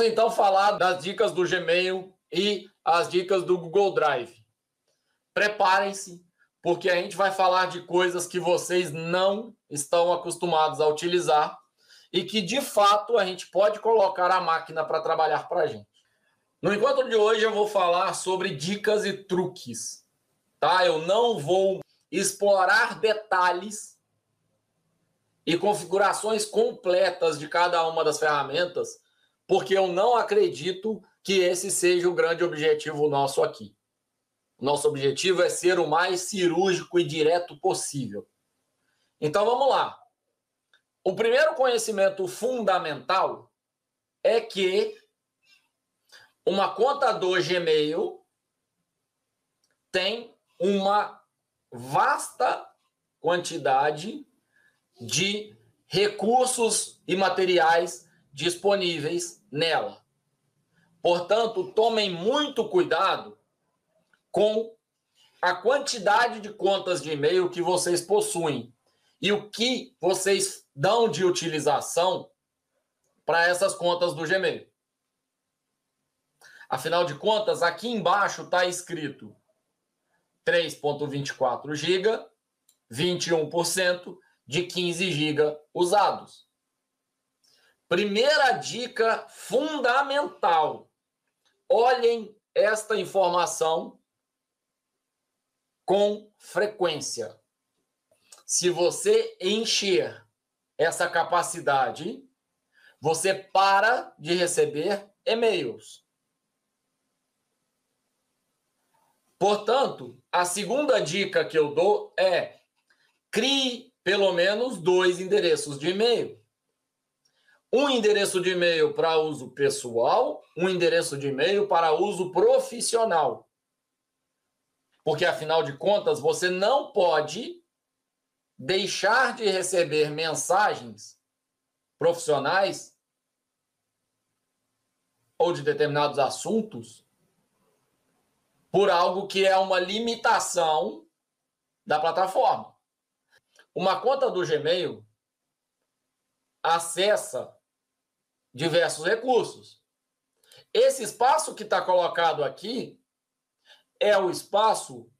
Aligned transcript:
Vamos 0.00 0.12
então 0.12 0.30
falar 0.30 0.78
das 0.78 1.02
dicas 1.04 1.30
do 1.30 1.46
Gmail 1.46 2.10
e 2.32 2.66
as 2.82 3.06
dicas 3.06 3.44
do 3.44 3.58
Google 3.58 3.92
Drive. 3.92 4.34
Preparem-se, 5.34 6.24
porque 6.62 6.88
a 6.88 6.94
gente 6.94 7.14
vai 7.14 7.30
falar 7.30 7.66
de 7.66 7.82
coisas 7.82 8.26
que 8.26 8.40
vocês 8.40 8.90
não 8.90 9.54
estão 9.68 10.10
acostumados 10.10 10.80
a 10.80 10.88
utilizar 10.88 11.58
e 12.10 12.24
que 12.24 12.40
de 12.40 12.62
fato 12.62 13.18
a 13.18 13.26
gente 13.26 13.50
pode 13.50 13.78
colocar 13.80 14.30
a 14.30 14.40
máquina 14.40 14.86
para 14.86 15.02
trabalhar 15.02 15.46
para 15.46 15.64
a 15.64 15.66
gente. 15.66 15.86
No 16.62 16.72
encontro 16.72 17.06
de 17.06 17.16
hoje 17.16 17.42
eu 17.42 17.52
vou 17.52 17.68
falar 17.68 18.14
sobre 18.14 18.54
dicas 18.54 19.04
e 19.04 19.12
truques, 19.12 20.02
tá? 20.58 20.82
Eu 20.82 21.00
não 21.00 21.38
vou 21.38 21.80
explorar 22.10 22.98
detalhes 22.98 23.98
e 25.44 25.58
configurações 25.58 26.46
completas 26.46 27.38
de 27.38 27.46
cada 27.48 27.86
uma 27.86 28.02
das 28.02 28.18
ferramentas, 28.18 28.98
porque 29.50 29.76
eu 29.76 29.88
não 29.88 30.14
acredito 30.14 31.02
que 31.24 31.40
esse 31.40 31.72
seja 31.72 32.08
o 32.08 32.14
grande 32.14 32.44
objetivo 32.44 33.08
nosso 33.08 33.42
aqui. 33.42 33.76
Nosso 34.60 34.86
objetivo 34.86 35.42
é 35.42 35.48
ser 35.48 35.80
o 35.80 35.88
mais 35.88 36.20
cirúrgico 36.20 37.00
e 37.00 37.04
direto 37.04 37.58
possível. 37.58 38.28
Então 39.20 39.44
vamos 39.44 39.68
lá. 39.68 40.00
O 41.02 41.16
primeiro 41.16 41.56
conhecimento 41.56 42.28
fundamental 42.28 43.52
é 44.22 44.40
que 44.40 44.96
uma 46.46 46.72
conta 46.72 47.10
do 47.10 47.32
Gmail 47.32 48.24
tem 49.90 50.32
uma 50.60 51.20
vasta 51.72 52.70
quantidade 53.18 54.24
de 55.00 55.58
recursos 55.88 57.02
e 57.04 57.16
materiais 57.16 58.08
disponíveis 58.32 59.44
nela. 59.50 60.04
Portanto, 61.02 61.72
tomem 61.72 62.10
muito 62.10 62.68
cuidado 62.68 63.38
com 64.30 64.74
a 65.40 65.54
quantidade 65.54 66.40
de 66.40 66.52
contas 66.52 67.02
de 67.02 67.10
e-mail 67.10 67.48
que 67.48 67.62
vocês 67.62 68.02
possuem 68.02 68.74
e 69.20 69.32
o 69.32 69.50
que 69.50 69.96
vocês 70.00 70.66
dão 70.74 71.08
de 71.08 71.24
utilização 71.24 72.30
para 73.24 73.46
essas 73.46 73.74
contas 73.74 74.14
do 74.14 74.26
Gmail. 74.26 74.68
Afinal 76.68 77.04
de 77.04 77.14
contas, 77.14 77.62
aqui 77.62 77.88
embaixo 77.88 78.42
está 78.42 78.64
escrito 78.64 79.34
3.24 80.46 81.74
GB, 81.74 82.26
21% 82.92 84.16
de 84.46 84.64
15 84.64 85.10
GB 85.10 85.58
usados. 85.74 86.49
Primeira 87.90 88.52
dica 88.52 89.26
fundamental: 89.28 90.88
olhem 91.68 92.40
esta 92.54 92.96
informação 92.96 94.00
com 95.84 96.32
frequência. 96.38 97.36
Se 98.46 98.70
você 98.70 99.36
encher 99.40 100.24
essa 100.78 101.10
capacidade, 101.10 102.24
você 103.00 103.34
para 103.34 104.14
de 104.16 104.34
receber 104.34 105.12
e-mails. 105.26 106.06
Portanto, 109.36 110.22
a 110.30 110.44
segunda 110.44 111.00
dica 111.00 111.44
que 111.44 111.58
eu 111.58 111.74
dou 111.74 112.14
é 112.16 112.60
crie 113.32 113.92
pelo 114.04 114.32
menos 114.32 114.78
dois 114.78 115.18
endereços 115.18 115.76
de 115.76 115.88
e-mail. 115.88 116.39
Um 117.72 117.88
endereço 117.88 118.40
de 118.40 118.50
e-mail 118.50 118.92
para 118.94 119.18
uso 119.18 119.50
pessoal, 119.50 120.44
um 120.56 120.68
endereço 120.68 121.16
de 121.16 121.28
e-mail 121.28 121.68
para 121.68 121.92
uso 121.92 122.32
profissional. 122.32 123.48
Porque, 125.04 125.24
afinal 125.24 125.62
de 125.62 125.76
contas, 125.76 126.18
você 126.18 126.50
não 126.50 126.92
pode 126.92 127.62
deixar 128.58 129.36
de 129.36 129.48
receber 129.48 130.10
mensagens 130.10 131.18
profissionais 131.98 132.96
ou 135.38 135.52
de 135.52 135.62
determinados 135.62 136.18
assuntos 136.18 137.06
por 138.70 138.90
algo 138.90 139.26
que 139.26 139.46
é 139.46 139.56
uma 139.56 139.80
limitação 139.80 141.06
da 141.86 141.98
plataforma. 141.98 142.74
Uma 143.74 144.00
conta 144.00 144.30
do 144.30 144.46
Gmail 144.46 145.06
acessa 146.62 147.56
diversos 148.52 149.04
recursos. 149.04 149.80
Esse 150.72 151.02
espaço 151.02 151.54
que 151.54 151.62
está 151.62 151.82
colocado 151.82 152.44
aqui 152.44 153.00
é 153.98 154.16
o 154.16 154.30
espaço 154.30 155.10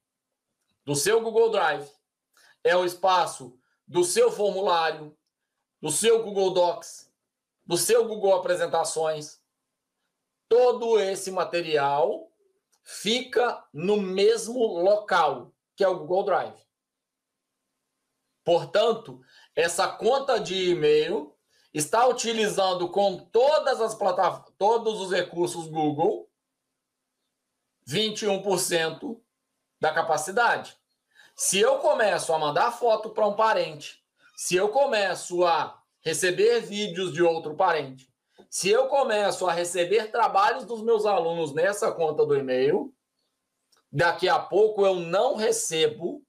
do 0.84 0.94
seu 0.94 1.20
Google 1.20 1.50
Drive, 1.50 1.88
é 2.64 2.76
o 2.76 2.84
espaço 2.84 3.58
do 3.86 4.04
seu 4.04 4.30
formulário, 4.30 5.16
do 5.80 5.90
seu 5.90 6.22
Google 6.22 6.52
Docs, 6.52 7.12
do 7.64 7.76
seu 7.76 8.06
Google 8.06 8.34
Apresentações. 8.34 9.40
Todo 10.48 10.98
esse 10.98 11.30
material 11.30 12.32
fica 12.82 13.64
no 13.72 14.00
mesmo 14.00 14.58
local, 14.58 15.54
que 15.76 15.84
é 15.84 15.88
o 15.88 15.98
Google 15.98 16.24
Drive. 16.24 16.66
Portanto, 18.44 19.20
essa 19.54 19.86
conta 19.88 20.40
de 20.40 20.70
e-mail 20.70 21.36
está 21.72 22.06
utilizando 22.06 22.88
com 22.88 23.16
todas 23.16 23.80
as 23.80 23.94
plataformas, 23.94 24.52
todos 24.58 25.00
os 25.00 25.12
recursos 25.12 25.66
Google 25.68 26.28
21% 27.88 29.20
da 29.80 29.92
capacidade. 29.92 30.76
Se 31.34 31.58
eu 31.58 31.78
começo 31.78 32.32
a 32.32 32.38
mandar 32.38 32.72
foto 32.72 33.10
para 33.10 33.26
um 33.26 33.34
parente, 33.34 34.04
se 34.36 34.56
eu 34.56 34.68
começo 34.68 35.44
a 35.44 35.82
receber 36.00 36.60
vídeos 36.60 37.12
de 37.12 37.22
outro 37.22 37.54
parente, 37.56 38.10
se 38.50 38.68
eu 38.68 38.88
começo 38.88 39.46
a 39.46 39.52
receber 39.52 40.10
trabalhos 40.10 40.64
dos 40.64 40.82
meus 40.82 41.06
alunos 41.06 41.54
nessa 41.54 41.92
conta 41.92 42.26
do 42.26 42.36
e-mail, 42.36 42.92
daqui 43.90 44.28
a 44.28 44.38
pouco 44.38 44.84
eu 44.84 44.96
não 44.96 45.36
recebo 45.36 46.22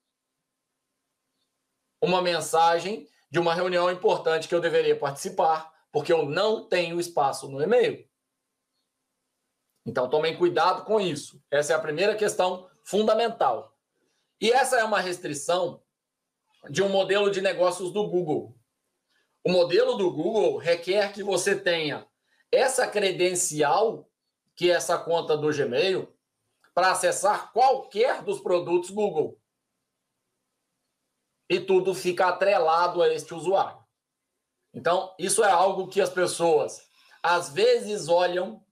uma 2.01 2.21
mensagem 2.21 3.07
de 3.31 3.39
uma 3.39 3.55
reunião 3.55 3.89
importante 3.89 4.47
que 4.47 4.53
eu 4.53 4.59
deveria 4.59 4.99
participar, 4.99 5.73
porque 5.91 6.11
eu 6.11 6.25
não 6.25 6.67
tenho 6.67 6.99
espaço 6.99 7.49
no 7.49 7.61
e-mail. 7.61 8.05
Então 9.85 10.09
tomem 10.09 10.37
cuidado 10.37 10.83
com 10.83 10.99
isso. 10.99 11.41
Essa 11.49 11.73
é 11.73 11.75
a 11.75 11.81
primeira 11.81 12.15
questão 12.15 12.69
fundamental. 12.83 13.75
E 14.39 14.51
essa 14.51 14.77
é 14.77 14.83
uma 14.83 14.99
restrição 14.99 15.81
de 16.69 16.83
um 16.83 16.89
modelo 16.89 17.31
de 17.31 17.41
negócios 17.41 17.91
do 17.91 18.07
Google. 18.07 18.55
O 19.43 19.51
modelo 19.51 19.95
do 19.95 20.11
Google 20.11 20.57
requer 20.57 21.13
que 21.13 21.23
você 21.23 21.55
tenha 21.55 22.07
essa 22.51 22.85
credencial, 22.87 24.07
que 24.55 24.69
é 24.69 24.75
essa 24.75 24.97
conta 24.97 25.35
do 25.35 25.49
Gmail, 25.49 26.13
para 26.73 26.91
acessar 26.91 27.51
qualquer 27.51 28.21
dos 28.23 28.39
produtos 28.39 28.91
Google. 28.91 29.40
E 31.51 31.59
tudo 31.59 31.93
fica 31.93 32.27
atrelado 32.27 33.03
a 33.03 33.13
este 33.13 33.33
usuário. 33.33 33.77
Então, 34.73 35.13
isso 35.19 35.43
é 35.43 35.51
algo 35.51 35.89
que 35.89 35.99
as 35.99 36.09
pessoas 36.09 36.81
às 37.21 37.49
vezes 37.49 38.07
olham, 38.07 38.63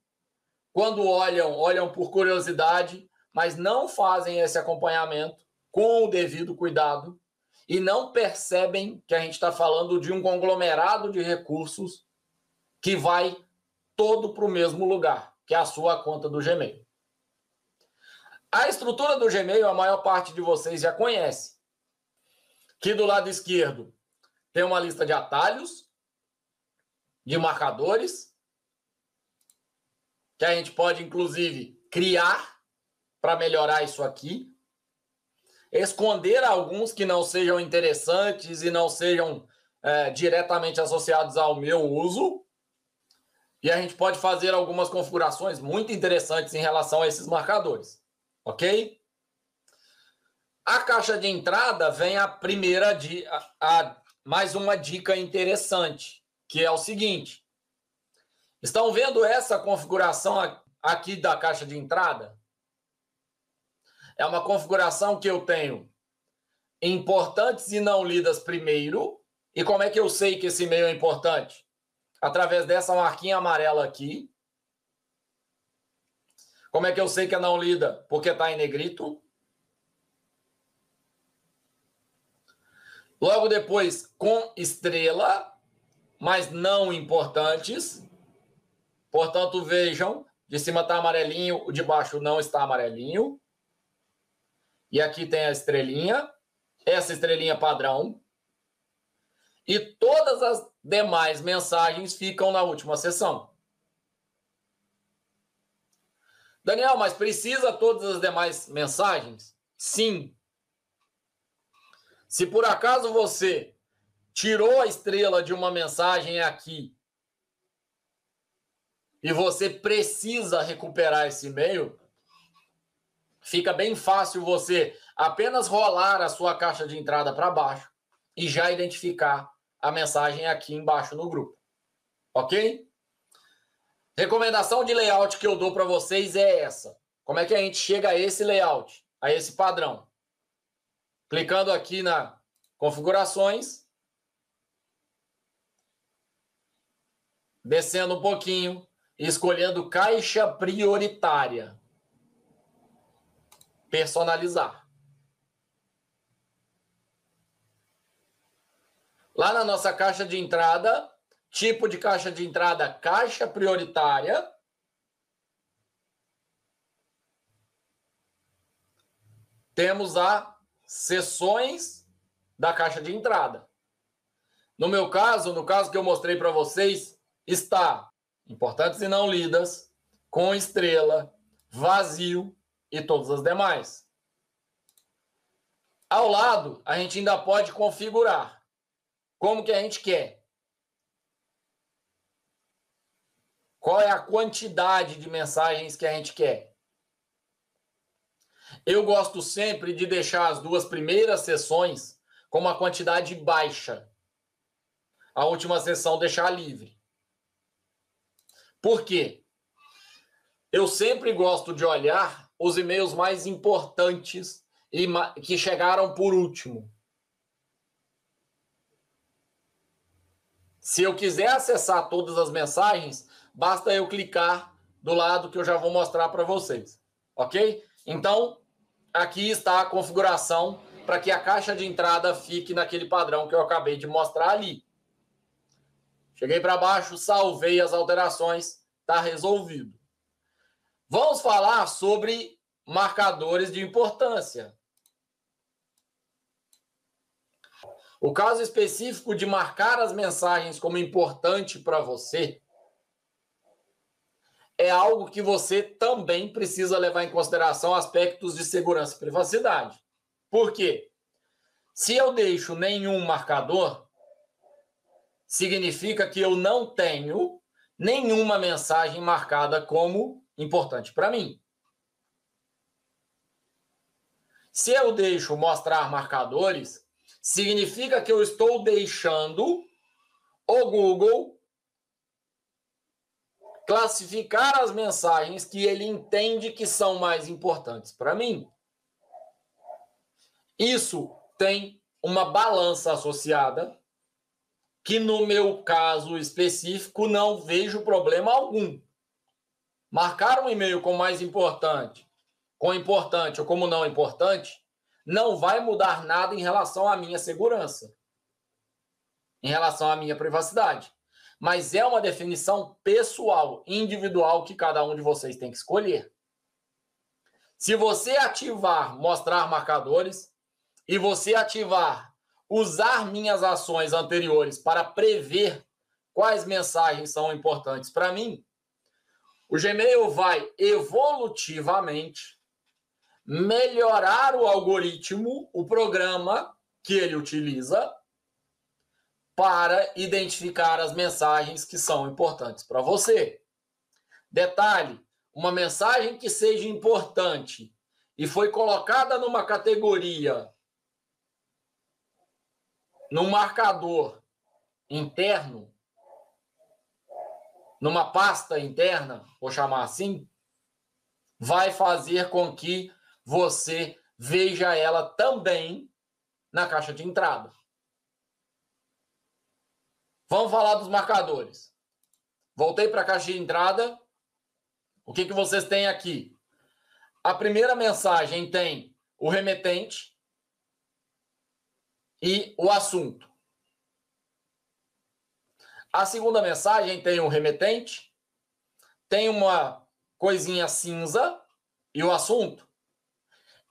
quando 0.72 1.06
olham, 1.06 1.58
olham 1.58 1.92
por 1.92 2.10
curiosidade, 2.10 3.06
mas 3.34 3.58
não 3.58 3.90
fazem 3.90 4.40
esse 4.40 4.58
acompanhamento 4.58 5.36
com 5.70 6.06
o 6.06 6.10
devido 6.10 6.56
cuidado 6.56 7.20
e 7.68 7.82
não 7.82 8.14
percebem 8.14 9.04
que 9.06 9.14
a 9.14 9.20
gente 9.20 9.34
está 9.34 9.52
falando 9.52 10.00
de 10.00 10.14
um 10.14 10.22
conglomerado 10.22 11.12
de 11.12 11.22
recursos 11.22 12.06
que 12.82 12.96
vai 12.96 13.36
todo 13.98 14.34
para 14.34 14.46
o 14.46 14.50
mesmo 14.50 14.88
lugar, 14.88 15.36
que 15.46 15.54
é 15.54 15.58
a 15.58 15.66
sua 15.66 16.02
conta 16.02 16.30
do 16.30 16.40
Gmail. 16.40 16.82
A 18.50 18.70
estrutura 18.70 19.20
do 19.20 19.28
Gmail, 19.28 19.68
a 19.68 19.74
maior 19.74 19.98
parte 19.98 20.32
de 20.32 20.40
vocês 20.40 20.80
já 20.80 20.94
conhece. 20.94 21.59
Que 22.80 22.94
do 22.94 23.06
lado 23.06 23.30
esquerdo 23.30 23.94
tem 24.54 24.64
uma 24.64 24.80
lista 24.80 25.06
de 25.06 25.12
atalhos, 25.12 25.90
de 27.26 27.38
marcadores, 27.38 28.34
que 30.38 30.46
a 30.46 30.56
gente 30.56 30.72
pode, 30.72 31.04
inclusive, 31.04 31.78
criar 31.92 32.60
para 33.22 33.36
melhorar 33.36 33.84
isso 33.84 34.02
aqui. 34.02 34.56
Esconder 35.72 36.44
alguns 36.44 36.92
que 36.92 37.06
não 37.06 37.24
sejam 37.24 37.60
interessantes 37.60 38.64
e 38.64 38.72
não 38.72 38.90
sejam 38.90 39.48
é, 39.84 40.10
diretamente 40.10 40.80
associados 40.80 41.38
ao 41.38 41.56
meu 41.56 41.84
uso. 41.84 42.46
E 43.62 43.70
a 43.70 43.80
gente 43.80 43.96
pode 43.96 44.18
fazer 44.18 44.54
algumas 44.54 44.90
configurações 44.90 45.60
muito 45.60 45.92
interessantes 45.92 46.54
em 46.54 46.60
relação 46.62 47.02
a 47.02 47.08
esses 47.08 47.28
marcadores. 47.28 48.02
Ok? 48.46 48.99
A 50.69 50.81
caixa 50.81 51.18
de 51.18 51.27
entrada 51.27 51.89
vem 51.89 52.16
a 52.16 52.27
primeira 52.27 52.94
de 52.94 53.25
a, 53.25 53.54
a, 53.60 54.01
mais 54.24 54.54
uma 54.54 54.77
dica 54.77 55.18
interessante, 55.18 56.24
que 56.48 56.63
é 56.63 56.69
o 56.69 56.77
seguinte: 56.77 57.44
Estão 58.62 58.94
vendo 58.94 59.25
essa 59.25 59.57
configuração 59.57 60.62
aqui 60.80 61.16
da 61.16 61.36
caixa 61.36 61.66
de 61.66 61.75
entrada? 61.75 62.39
É 64.16 64.24
uma 64.27 64.44
configuração 64.44 65.19
que 65.19 65.27
eu 65.27 65.44
tenho 65.44 65.92
importantes 66.83 67.72
e 67.72 67.80
não 67.80 68.04
lidas 68.04 68.38
primeiro. 68.38 69.19
E 69.56 69.63
como 69.63 69.81
é 69.81 69.89
que 69.89 70.00
eu 70.00 70.07
sei 70.07 70.38
que 70.38 70.45
esse 70.45 70.65
e-mail 70.65 70.86
é 70.86 70.92
importante? 70.92 71.65
Através 72.22 72.68
dessa 72.68 72.94
marquinha 72.94 73.38
amarela 73.38 73.83
aqui. 73.83 74.31
Como 76.72 76.86
é 76.86 76.92
que 76.92 77.01
eu 77.01 77.07
sei 77.07 77.27
que 77.27 77.33
é 77.33 77.39
não 77.39 77.57
lida? 77.57 78.06
Porque 78.07 78.30
está 78.30 78.51
em 78.51 78.56
negrito. 78.57 79.19
Logo 83.21 83.48
depois, 83.48 84.07
com 84.18 84.54
estrela, 84.56 85.51
mas 86.19 86.51
não 86.51 86.94
importantes. 86.94 88.01
Portanto, 89.12 89.63
vejam, 89.63 90.25
de 90.48 90.57
cima 90.57 90.81
está 90.81 90.98
amarelinho, 90.98 91.66
o 91.66 91.71
de 91.71 91.83
baixo 91.83 92.19
não 92.19 92.39
está 92.39 92.63
amarelinho. 92.63 93.39
E 94.92 95.01
aqui 95.01 95.25
tem 95.25 95.45
a 95.45 95.51
estrelinha, 95.51 96.31
essa 96.86 97.13
estrelinha 97.13 97.57
padrão. 97.57 98.21
E 99.68 99.80
todas 99.80 100.42
as 100.42 100.72
demais 100.83 101.42
mensagens 101.42 102.15
ficam 102.15 102.51
na 102.51 102.63
última 102.63 102.98
sessão. 102.98 103.54
Daniel, 106.63 106.98
mas 106.98 107.13
precisa 107.13 107.72
todas 107.74 108.15
as 108.15 108.22
demais 108.22 108.68
mensagens? 108.68 109.56
Sim. 109.77 110.36
Se 112.30 112.46
por 112.46 112.64
acaso 112.64 113.12
você 113.12 113.74
tirou 114.31 114.81
a 114.81 114.86
estrela 114.86 115.42
de 115.42 115.52
uma 115.52 115.72
mensagem 115.72 116.40
aqui 116.40 116.96
e 119.24 119.34
você 119.34 119.68
precisa 119.68 120.62
recuperar 120.62 121.26
esse 121.26 121.48
e-mail, 121.48 122.00
fica 123.42 123.74
bem 123.74 123.96
fácil 123.96 124.46
você 124.46 124.96
apenas 125.16 125.68
rolar 125.68 126.22
a 126.22 126.30
sua 126.30 126.56
caixa 126.56 126.88
de 126.88 127.00
entrada 127.00 127.34
para 127.34 127.50
baixo 127.50 127.92
e 128.38 128.48
já 128.48 128.70
identificar 128.70 129.52
a 129.82 129.92
mensagem 129.92 130.46
aqui 130.46 130.75
embaixo 130.75 131.16
no 131.16 131.28
grupo. 131.28 131.58
Ok? 132.32 132.88
Recomendação 134.16 134.84
de 134.86 134.94
layout 134.94 135.40
que 135.40 135.48
eu 135.48 135.58
dou 135.58 135.74
para 135.74 135.84
vocês 135.84 136.36
é 136.36 136.60
essa. 136.60 136.96
Como 137.25 137.40
é 137.40 137.46
que 137.46 137.56
a 137.56 137.60
gente 137.60 137.78
chega 137.78 138.10
a 138.10 138.16
esse 138.16 138.44
layout, 138.44 139.04
a 139.20 139.34
esse 139.34 139.54
padrão? 139.54 140.09
Clicando 141.30 141.72
aqui 141.72 142.02
na 142.02 142.42
configurações, 142.76 143.88
descendo 147.64 148.16
um 148.18 148.22
pouquinho, 148.22 148.88
escolhendo 149.18 149.90
caixa 149.90 150.48
prioritária. 150.52 151.80
Personalizar. 153.92 154.88
Lá 159.36 159.54
na 159.54 159.64
nossa 159.64 159.94
caixa 159.94 160.25
de 160.25 160.38
entrada, 160.38 161.14
tipo 161.52 161.88
de 161.88 161.98
caixa 161.98 162.32
de 162.32 162.46
entrada, 162.46 162.92
caixa 162.92 163.48
prioritária. 163.48 164.52
Temos 169.75 170.18
a 170.18 170.59
sessões 170.89 172.03
da 172.57 172.74
caixa 172.74 173.00
de 173.00 173.15
entrada. 173.15 173.69
No 174.75 174.88
meu 174.88 175.07
caso, 175.07 175.53
no 175.53 175.63
caso 175.63 175.91
que 175.91 175.97
eu 175.97 176.03
mostrei 176.03 176.36
para 176.36 176.50
vocês, 176.50 177.15
está 177.45 178.09
importantes 178.47 179.00
e 179.00 179.07
não 179.07 179.30
lidas, 179.30 179.94
com 180.31 180.56
estrela, 180.56 181.31
vazio 181.69 182.57
e 182.91 183.03
todas 183.03 183.30
as 183.30 183.44
demais. 183.44 184.09
Ao 186.09 186.27
lado, 186.27 186.81
a 186.83 186.97
gente 186.97 187.19
ainda 187.19 187.38
pode 187.38 187.71
configurar 187.71 188.65
como 189.38 189.63
que 189.63 189.71
a 189.71 189.80
gente 189.80 190.00
quer. 190.00 190.44
Qual 193.80 194.01
é 194.01 194.09
a 194.09 194.19
quantidade 194.19 195.18
de 195.18 195.30
mensagens 195.30 195.95
que 195.95 196.07
a 196.07 196.13
gente 196.13 196.33
quer? 196.33 196.69
Eu 198.86 199.04
gosto 199.04 199.42
sempre 199.42 199.94
de 199.94 200.06
deixar 200.06 200.51
as 200.51 200.60
duas 200.60 200.86
primeiras 200.86 201.42
sessões 201.42 202.19
com 202.50 202.60
uma 202.60 202.77
quantidade 202.77 203.36
baixa. 203.36 204.10
A 205.33 205.45
última 205.45 205.80
sessão 205.80 206.18
deixar 206.18 206.50
livre. 206.50 206.98
Por 208.81 209.04
quê? 209.04 209.44
Eu 210.71 210.88
sempre 210.88 211.33
gosto 211.33 211.74
de 211.74 211.83
olhar 211.83 212.50
os 212.57 212.77
e-mails 212.77 213.13
mais 213.13 213.45
importantes 213.45 214.63
e 214.92 215.07
que 215.42 215.57
chegaram 215.57 216.13
por 216.13 216.33
último. 216.33 216.92
Se 220.80 221.04
eu 221.04 221.15
quiser 221.15 221.48
acessar 221.48 222.10
todas 222.10 222.38
as 222.38 222.50
mensagens, 222.50 223.27
basta 223.54 223.94
eu 223.94 224.07
clicar 224.07 224.75
do 225.01 225.13
lado 225.13 225.50
que 225.50 225.57
eu 225.57 225.63
já 225.63 225.77
vou 225.77 225.92
mostrar 225.92 226.30
para 226.30 226.44
vocês. 226.44 227.00
Ok? 227.36 227.83
Então, 228.06 228.59
aqui 229.14 229.50
está 229.50 229.82
a 229.82 229.86
configuração 229.86 230.82
para 231.06 231.20
que 231.20 231.32
a 231.32 231.40
caixa 231.40 231.76
de 231.76 231.86
entrada 231.86 232.36
fique 232.36 232.74
naquele 232.74 233.06
padrão 233.06 233.48
que 233.48 233.56
eu 233.56 233.62
acabei 233.62 233.98
de 233.98 234.06
mostrar 234.06 234.50
ali. 234.50 234.84
Cheguei 236.36 236.60
para 236.60 236.78
baixo, 236.78 237.18
salvei 237.18 237.82
as 237.82 237.94
alterações, 237.94 238.84
está 239.02 239.20
resolvido. 239.20 239.94
Vamos 241.10 241.42
falar 241.42 241.88
sobre 241.88 242.60
marcadores 242.86 243.72
de 243.72 243.82
importância. 243.82 244.78
O 248.22 248.34
caso 248.34 248.62
específico 248.62 249.34
de 249.34 249.46
marcar 249.46 250.00
as 250.00 250.12
mensagens 250.12 250.80
como 250.80 250.98
importante 250.98 251.80
para 251.80 252.02
você 252.02 252.62
é 254.80 254.90
algo 254.90 255.30
que 255.30 255.42
você 255.42 255.84
também 255.84 256.54
precisa 256.54 256.98
levar 256.98 257.26
em 257.26 257.30
consideração 257.30 257.94
aspectos 257.94 258.56
de 258.56 258.64
segurança 258.64 259.14
e 259.14 259.20
privacidade. 259.20 260.02
Por 260.50 260.72
quê? 260.72 261.12
Se 261.94 262.16
eu 262.16 262.31
deixo 262.34 262.76
nenhum 262.76 263.26
marcador, 263.26 264.08
significa 265.46 266.30
que 266.30 266.40
eu 266.40 266.56
não 266.56 266.96
tenho 266.96 267.62
nenhuma 267.98 268.58
mensagem 268.58 269.20
marcada 269.20 269.82
como 269.82 270.42
importante 270.58 271.13
para 271.13 271.30
mim. 271.30 271.62
Se 274.72 274.94
eu 274.94 275.12
deixo 275.12 275.58
mostrar 275.58 276.10
marcadores, 276.10 277.06
significa 277.42 278.22
que 278.22 278.32
eu 278.32 278.42
estou 278.42 278.82
deixando 278.82 279.84
o 280.65 280.86
Google 280.89 281.59
classificar 283.89 284.81
as 284.81 284.91
mensagens 284.91 285.65
que 285.65 285.84
ele 285.84 286.05
entende 286.05 286.72
que 286.72 286.86
são 286.86 287.17
mais 287.17 287.50
importantes 287.50 288.12
para 288.12 288.36
mim. 288.36 288.72
Isso 290.77 291.36
tem 291.58 292.00
uma 292.22 292.51
balança 292.51 293.12
associada 293.12 294.00
que 295.03 295.17
no 295.17 295.48
meu 295.48 295.81
caso 295.81 296.38
específico 296.38 297.27
não 297.27 297.62
vejo 297.62 298.03
problema 298.03 298.53
algum. 298.53 299.01
Marcar 300.12 300.63
um 300.63 300.69
e-mail 300.69 301.01
como 301.01 301.17
mais 301.17 301.41
importante, 301.41 302.29
com 302.77 302.93
importante 302.93 303.60
ou 303.60 303.65
como 303.65 303.88
não 303.88 304.05
importante, 304.05 304.86
não 305.25 305.58
vai 305.58 305.79
mudar 305.79 306.24
nada 306.25 306.53
em 306.53 306.62
relação 306.62 307.08
à 307.08 307.17
minha 307.17 307.39
segurança, 307.39 308.15
em 309.63 309.69
relação 309.69 310.12
à 310.12 310.15
minha 310.15 310.36
privacidade. 310.36 311.12
Mas 311.60 311.94
é 311.94 312.06
uma 312.06 312.22
definição 312.22 312.98
pessoal, 313.04 313.84
individual, 313.86 314.63
que 314.63 314.74
cada 314.74 315.04
um 315.04 315.16
de 315.16 315.22
vocês 315.22 315.58
tem 315.58 315.70
que 315.70 315.78
escolher. 315.78 316.32
Se 317.78 317.96
você 317.96 318.32
ativar 318.38 319.18
mostrar 319.18 319.70
marcadores 319.70 320.51
e 321.08 321.18
você 321.18 321.56
ativar 321.56 322.34
usar 322.70 323.25
minhas 323.25 323.63
ações 323.63 324.13
anteriores 324.13 324.78
para 324.78 325.04
prever 325.04 325.84
quais 326.34 326.66
mensagens 326.66 327.32
são 327.32 327.51
importantes 327.51 328.10
para 328.10 328.32
mim, 328.32 328.63
o 329.68 329.78
Gmail 329.78 330.30
vai 330.32 330.72
evolutivamente 330.78 332.60
melhorar 333.46 334.56
o 334.56 334.68
algoritmo, 334.68 335.70
o 335.74 335.88
programa 335.88 336.75
que 337.04 337.13
ele 337.13 337.36
utiliza 337.36 338.13
para 339.60 340.10
identificar 340.16 341.01
as 341.01 341.13
mensagens 341.13 341.84
que 341.84 341.98
são 341.98 342.30
importantes 342.30 342.82
para 342.82 343.01
você. 343.01 343.62
Detalhe: 344.50 345.20
uma 345.54 345.70
mensagem 345.70 346.38
que 346.38 346.50
seja 346.50 346.88
importante 346.88 347.94
e 348.38 348.48
foi 348.48 348.72
colocada 348.72 349.38
numa 349.38 349.66
categoria 349.66 350.74
no 353.30 353.50
marcador 353.50 354.42
interno, 355.10 355.94
numa 358.00 358.32
pasta 358.32 358.80
interna, 358.80 359.46
vou 359.60 359.70
chamar 359.70 360.06
assim, 360.06 360.50
vai 361.60 361.92
fazer 361.92 362.50
com 362.50 362.74
que 362.74 363.13
você 363.44 364.18
veja 364.38 364.96
ela 364.96 365.30
também 365.32 366.10
na 366.72 366.88
caixa 366.88 367.13
de 367.13 367.28
entrada. 367.28 367.78
Vamos 370.50 370.72
falar 370.72 370.96
dos 370.96 371.08
marcadores. 371.08 371.94
Voltei 372.75 373.08
para 373.08 373.22
a 373.22 373.25
caixa 373.25 373.51
de 373.51 373.60
entrada. 373.60 374.20
O 375.24 375.32
que, 375.32 375.46
que 375.46 375.53
vocês 375.53 375.86
têm 375.86 376.08
aqui? 376.08 376.58
A 377.44 377.53
primeira 377.53 377.96
mensagem 377.96 378.72
tem 378.72 379.15
o 379.38 379.48
remetente 379.48 380.36
e 382.41 382.74
o 382.79 382.89
assunto. 382.89 383.48
A 386.12 386.25
segunda 386.25 386.63
mensagem 386.63 387.22
tem 387.22 387.39
o 387.39 387.48
remetente, 387.48 388.34
tem 389.27 389.48
uma 389.48 390.03
coisinha 390.39 390.88
cinza 390.88 391.62
e 392.12 392.24
o 392.24 392.32
assunto. 392.32 392.89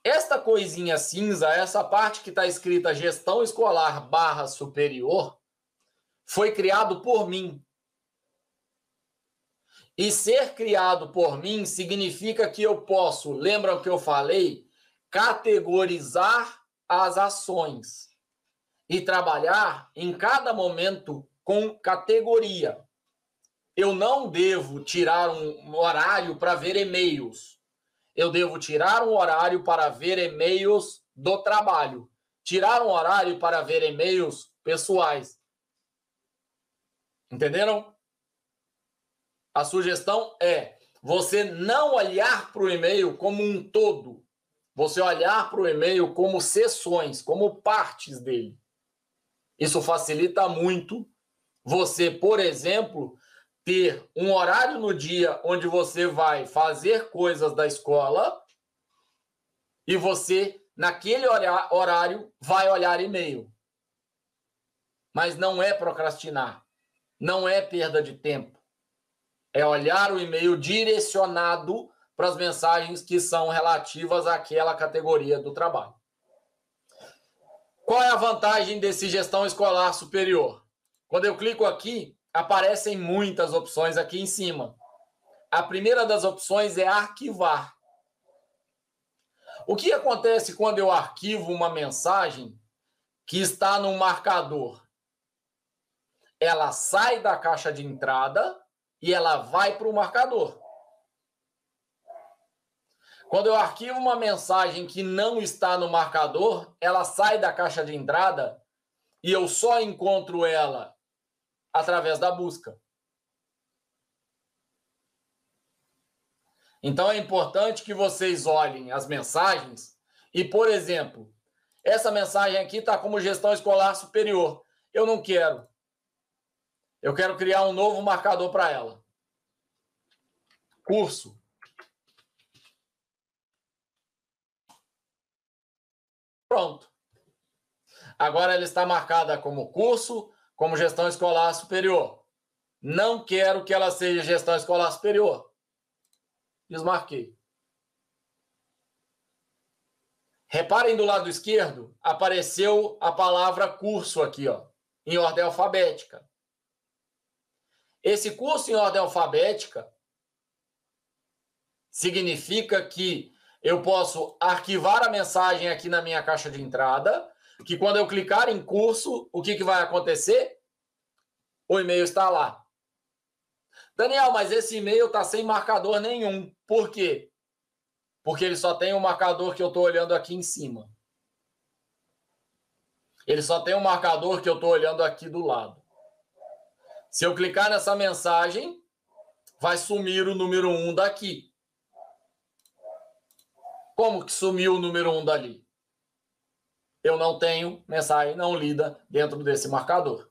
Esta 0.03 0.37
coisinha 0.37 0.97
cinza, 0.97 1.47
essa 1.47 1.83
parte 1.83 2.19
que 2.19 2.29
está 2.29 2.45
escrita 2.45 2.93
gestão 2.93 3.41
escolar 3.41 4.01
barra 4.09 4.47
superior, 4.47 5.38
foi 6.29 6.51
criado 6.51 7.01
por 7.01 7.27
mim. 7.27 7.59
E 9.97 10.11
ser 10.11 10.53
criado 10.53 11.11
por 11.11 11.39
mim 11.39 11.65
significa 11.65 12.47
que 12.47 12.61
eu 12.61 12.83
posso, 12.83 13.33
lembram 13.33 13.81
que 13.81 13.89
eu 13.89 13.97
falei, 13.97 14.63
categorizar 15.09 16.61
as 16.87 17.17
ações 17.17 18.09
e 18.87 19.01
trabalhar 19.01 19.89
em 19.95 20.15
cada 20.15 20.53
momento 20.53 21.27
com 21.43 21.73
categoria. 21.79 22.79
Eu 23.75 23.95
não 23.95 24.29
devo 24.29 24.83
tirar 24.83 25.31
um 25.31 25.75
horário 25.75 26.37
para 26.37 26.53
ver 26.53 26.75
e-mails. 26.75 27.59
Eu 28.15 28.31
devo 28.31 28.59
tirar 28.59 29.03
um 29.03 29.17
horário 29.17 29.63
para 29.63 29.89
ver 29.89 30.19
e-mails 30.19 31.03
do 31.15 31.41
trabalho. 31.41 32.07
Tirar 32.43 32.83
um 32.83 32.89
horário 32.89 33.39
para 33.39 33.63
ver 33.63 33.81
e-mails 33.81 34.51
pessoais. 34.63 35.38
Entenderam? 37.31 37.95
A 39.53 39.63
sugestão 39.63 40.35
é 40.41 40.77
você 41.01 41.43
não 41.43 41.95
olhar 41.95 42.51
para 42.51 42.63
o 42.63 42.69
e-mail 42.69 43.17
como 43.17 43.43
um 43.43 43.63
todo. 43.69 44.25
Você 44.75 45.01
olhar 45.01 45.49
para 45.49 45.59
o 45.59 45.67
e-mail 45.67 46.13
como 46.13 46.39
sessões, 46.39 47.21
como 47.21 47.61
partes 47.61 48.21
dele. 48.21 48.57
Isso 49.57 49.81
facilita 49.81 50.47
muito 50.47 51.09
você, 51.63 52.09
por 52.09 52.39
exemplo, 52.39 53.17
ter 53.65 54.09
um 54.15 54.33
horário 54.33 54.79
no 54.79 54.93
dia 54.93 55.39
onde 55.43 55.67
você 55.67 56.07
vai 56.07 56.47
fazer 56.47 57.09
coisas 57.11 57.53
da 57.53 57.67
escola 57.67 58.41
e 59.85 59.97
você, 59.97 60.63
naquele 60.75 61.27
horário, 61.27 62.33
vai 62.39 62.69
olhar 62.69 63.01
e-mail. 63.01 63.51
Mas 65.13 65.35
não 65.35 65.61
é 65.61 65.73
procrastinar, 65.73 66.65
não 67.19 67.47
é 67.47 67.61
perda 67.61 68.01
de 68.01 68.13
tempo. 68.13 68.57
É 69.53 69.65
olhar 69.65 70.11
o 70.11 70.19
e-mail 70.19 70.55
direcionado 70.57 71.89
para 72.15 72.29
as 72.29 72.35
mensagens 72.35 73.01
que 73.01 73.19
são 73.19 73.49
relativas 73.49 74.27
àquela 74.27 74.75
categoria 74.75 75.39
do 75.39 75.53
trabalho. 75.53 75.93
Qual 77.85 78.01
é 78.03 78.09
a 78.09 78.15
vantagem 78.15 78.79
desse 78.79 79.09
gestão 79.09 79.45
escolar 79.45 79.93
superior? 79.93 80.63
Quando 81.07 81.25
eu 81.25 81.35
clico 81.35 81.65
aqui, 81.65 82.15
aparecem 82.31 82.95
muitas 82.95 83.53
opções 83.53 83.97
aqui 83.97 84.21
em 84.21 84.27
cima. 84.27 84.75
A 85.49 85.63
primeira 85.63 86.05
das 86.05 86.23
opções 86.23 86.77
é 86.77 86.87
arquivar. 86.87 87.75
O 89.65 89.75
que 89.75 89.91
acontece 89.91 90.55
quando 90.55 90.77
eu 90.77 90.91
arquivo 90.91 91.51
uma 91.51 91.69
mensagem 91.69 92.59
que 93.25 93.39
está 93.39 93.79
no 93.79 93.97
marcador? 93.97 94.83
Ela 96.39 96.71
sai 96.71 97.19
da 97.19 97.37
caixa 97.37 97.71
de 97.71 97.85
entrada 97.85 98.59
e 99.01 99.13
ela 99.13 99.37
vai 99.37 99.77
para 99.77 99.87
o 99.87 99.93
marcador. 99.93 100.59
Quando 103.29 103.45
eu 103.45 103.55
arquivo 103.55 103.99
uma 103.99 104.15
mensagem 104.15 104.87
que 104.87 105.03
não 105.03 105.37
está 105.39 105.77
no 105.77 105.87
marcador, 105.87 106.75
ela 106.81 107.03
sai 107.03 107.37
da 107.37 107.53
caixa 107.53 107.85
de 107.85 107.95
entrada 107.95 108.59
e 109.23 109.31
eu 109.31 109.47
só 109.47 109.79
encontro 109.79 110.43
ela 110.43 110.97
através 111.71 112.17
da 112.17 112.31
busca. 112.31 112.75
Então 116.81 117.11
é 117.11 117.17
importante 117.17 117.83
que 117.83 117.93
vocês 117.93 118.47
olhem 118.47 118.91
as 118.91 119.05
mensagens 119.05 119.95
e, 120.33 120.43
por 120.43 120.67
exemplo, 120.67 121.31
essa 121.83 122.09
mensagem 122.09 122.57
aqui 122.59 122.77
está 122.77 122.97
como 122.97 123.19
gestão 123.19 123.53
escolar 123.53 123.93
superior. 123.93 124.65
Eu 124.91 125.05
não 125.05 125.21
quero. 125.21 125.68
Eu 127.01 127.13
quero 127.13 127.37
criar 127.37 127.65
um 127.65 127.73
novo 127.73 128.01
marcador 128.01 128.51
para 128.51 128.69
ela. 128.69 129.03
Curso. 130.83 131.39
Pronto. 136.47 136.91
Agora 138.17 138.53
ela 138.53 138.63
está 138.63 138.85
marcada 138.85 139.37
como 139.37 139.71
curso 139.71 140.33
como 140.55 140.75
gestão 140.75 141.07
escolar 141.07 141.53
superior. 141.53 142.21
Não 142.81 143.23
quero 143.23 143.63
que 143.63 143.73
ela 143.73 143.91
seja 143.91 144.21
gestão 144.21 144.55
escolar 144.57 144.91
superior. 144.91 145.49
Desmarquei. 146.69 147.33
Reparem 150.47 150.97
do 150.97 151.05
lado 151.05 151.29
esquerdo, 151.29 151.95
apareceu 152.01 152.97
a 152.99 153.11
palavra 153.11 153.71
curso 153.71 154.21
aqui, 154.21 154.47
ó, 154.47 154.67
em 155.05 155.17
ordem 155.17 155.43
alfabética. 155.43 156.28
Esse 158.03 158.31
curso 158.35 158.71
em 158.71 158.75
ordem 158.75 159.01
alfabética 159.01 159.91
significa 161.91 162.85
que 162.87 163.33
eu 163.61 163.81
posso 163.81 164.37
arquivar 164.39 165.03
a 165.03 165.09
mensagem 165.09 165.69
aqui 165.69 165.89
na 165.89 166.01
minha 166.01 166.23
caixa 166.23 166.49
de 166.49 166.61
entrada 166.61 167.29
que 167.65 167.77
quando 167.77 167.97
eu 167.97 168.07
clicar 168.07 168.49
em 168.49 168.63
curso, 168.63 169.29
o 169.31 169.41
que, 169.41 169.55
que 169.55 169.63
vai 169.63 169.81
acontecer? 169.81 170.57
O 171.67 171.79
e-mail 171.79 172.03
está 172.03 172.29
lá. 172.29 172.63
Daniel, 173.95 174.31
mas 174.31 174.51
esse 174.51 174.77
e-mail 174.77 175.07
está 175.07 175.23
sem 175.23 175.43
marcador 175.43 175.99
nenhum. 175.99 176.53
Por 176.65 176.89
quê? 176.89 177.31
Porque 178.23 178.45
ele 178.45 178.55
só 178.55 178.75
tem 178.75 178.93
o 178.93 178.97
um 178.97 179.01
marcador 179.01 179.53
que 179.53 179.61
eu 179.61 179.67
estou 179.67 179.83
olhando 179.83 180.13
aqui 180.13 180.33
em 180.33 180.41
cima. 180.41 180.89
Ele 183.27 183.41
só 183.41 183.61
tem 183.61 183.73
o 183.73 183.77
um 183.77 183.81
marcador 183.81 184.41
que 184.41 184.49
eu 184.49 184.55
estou 184.55 184.69
olhando 184.69 185.03
aqui 185.03 185.29
do 185.29 185.45
lado. 185.45 185.81
Se 187.11 187.25
eu 187.25 187.35
clicar 187.35 187.69
nessa 187.69 187.95
mensagem, 187.95 188.83
vai 189.59 189.77
sumir 189.77 190.27
o 190.27 190.35
número 190.35 190.69
1 190.69 190.89
um 190.89 190.95
daqui. 190.95 191.51
Como 193.95 194.25
que 194.25 194.31
sumiu 194.31 194.75
o 194.75 194.79
número 194.79 195.11
1 195.11 195.17
um 195.19 195.25
dali? 195.25 195.69
eu 197.03 197.17
não 197.17 197.39
tenho 197.39 197.83
mensagem 197.87 198.35
não 198.35 198.55
lida 198.55 198.99
dentro 199.09 199.43
desse 199.43 199.67
marcador. 199.67 200.29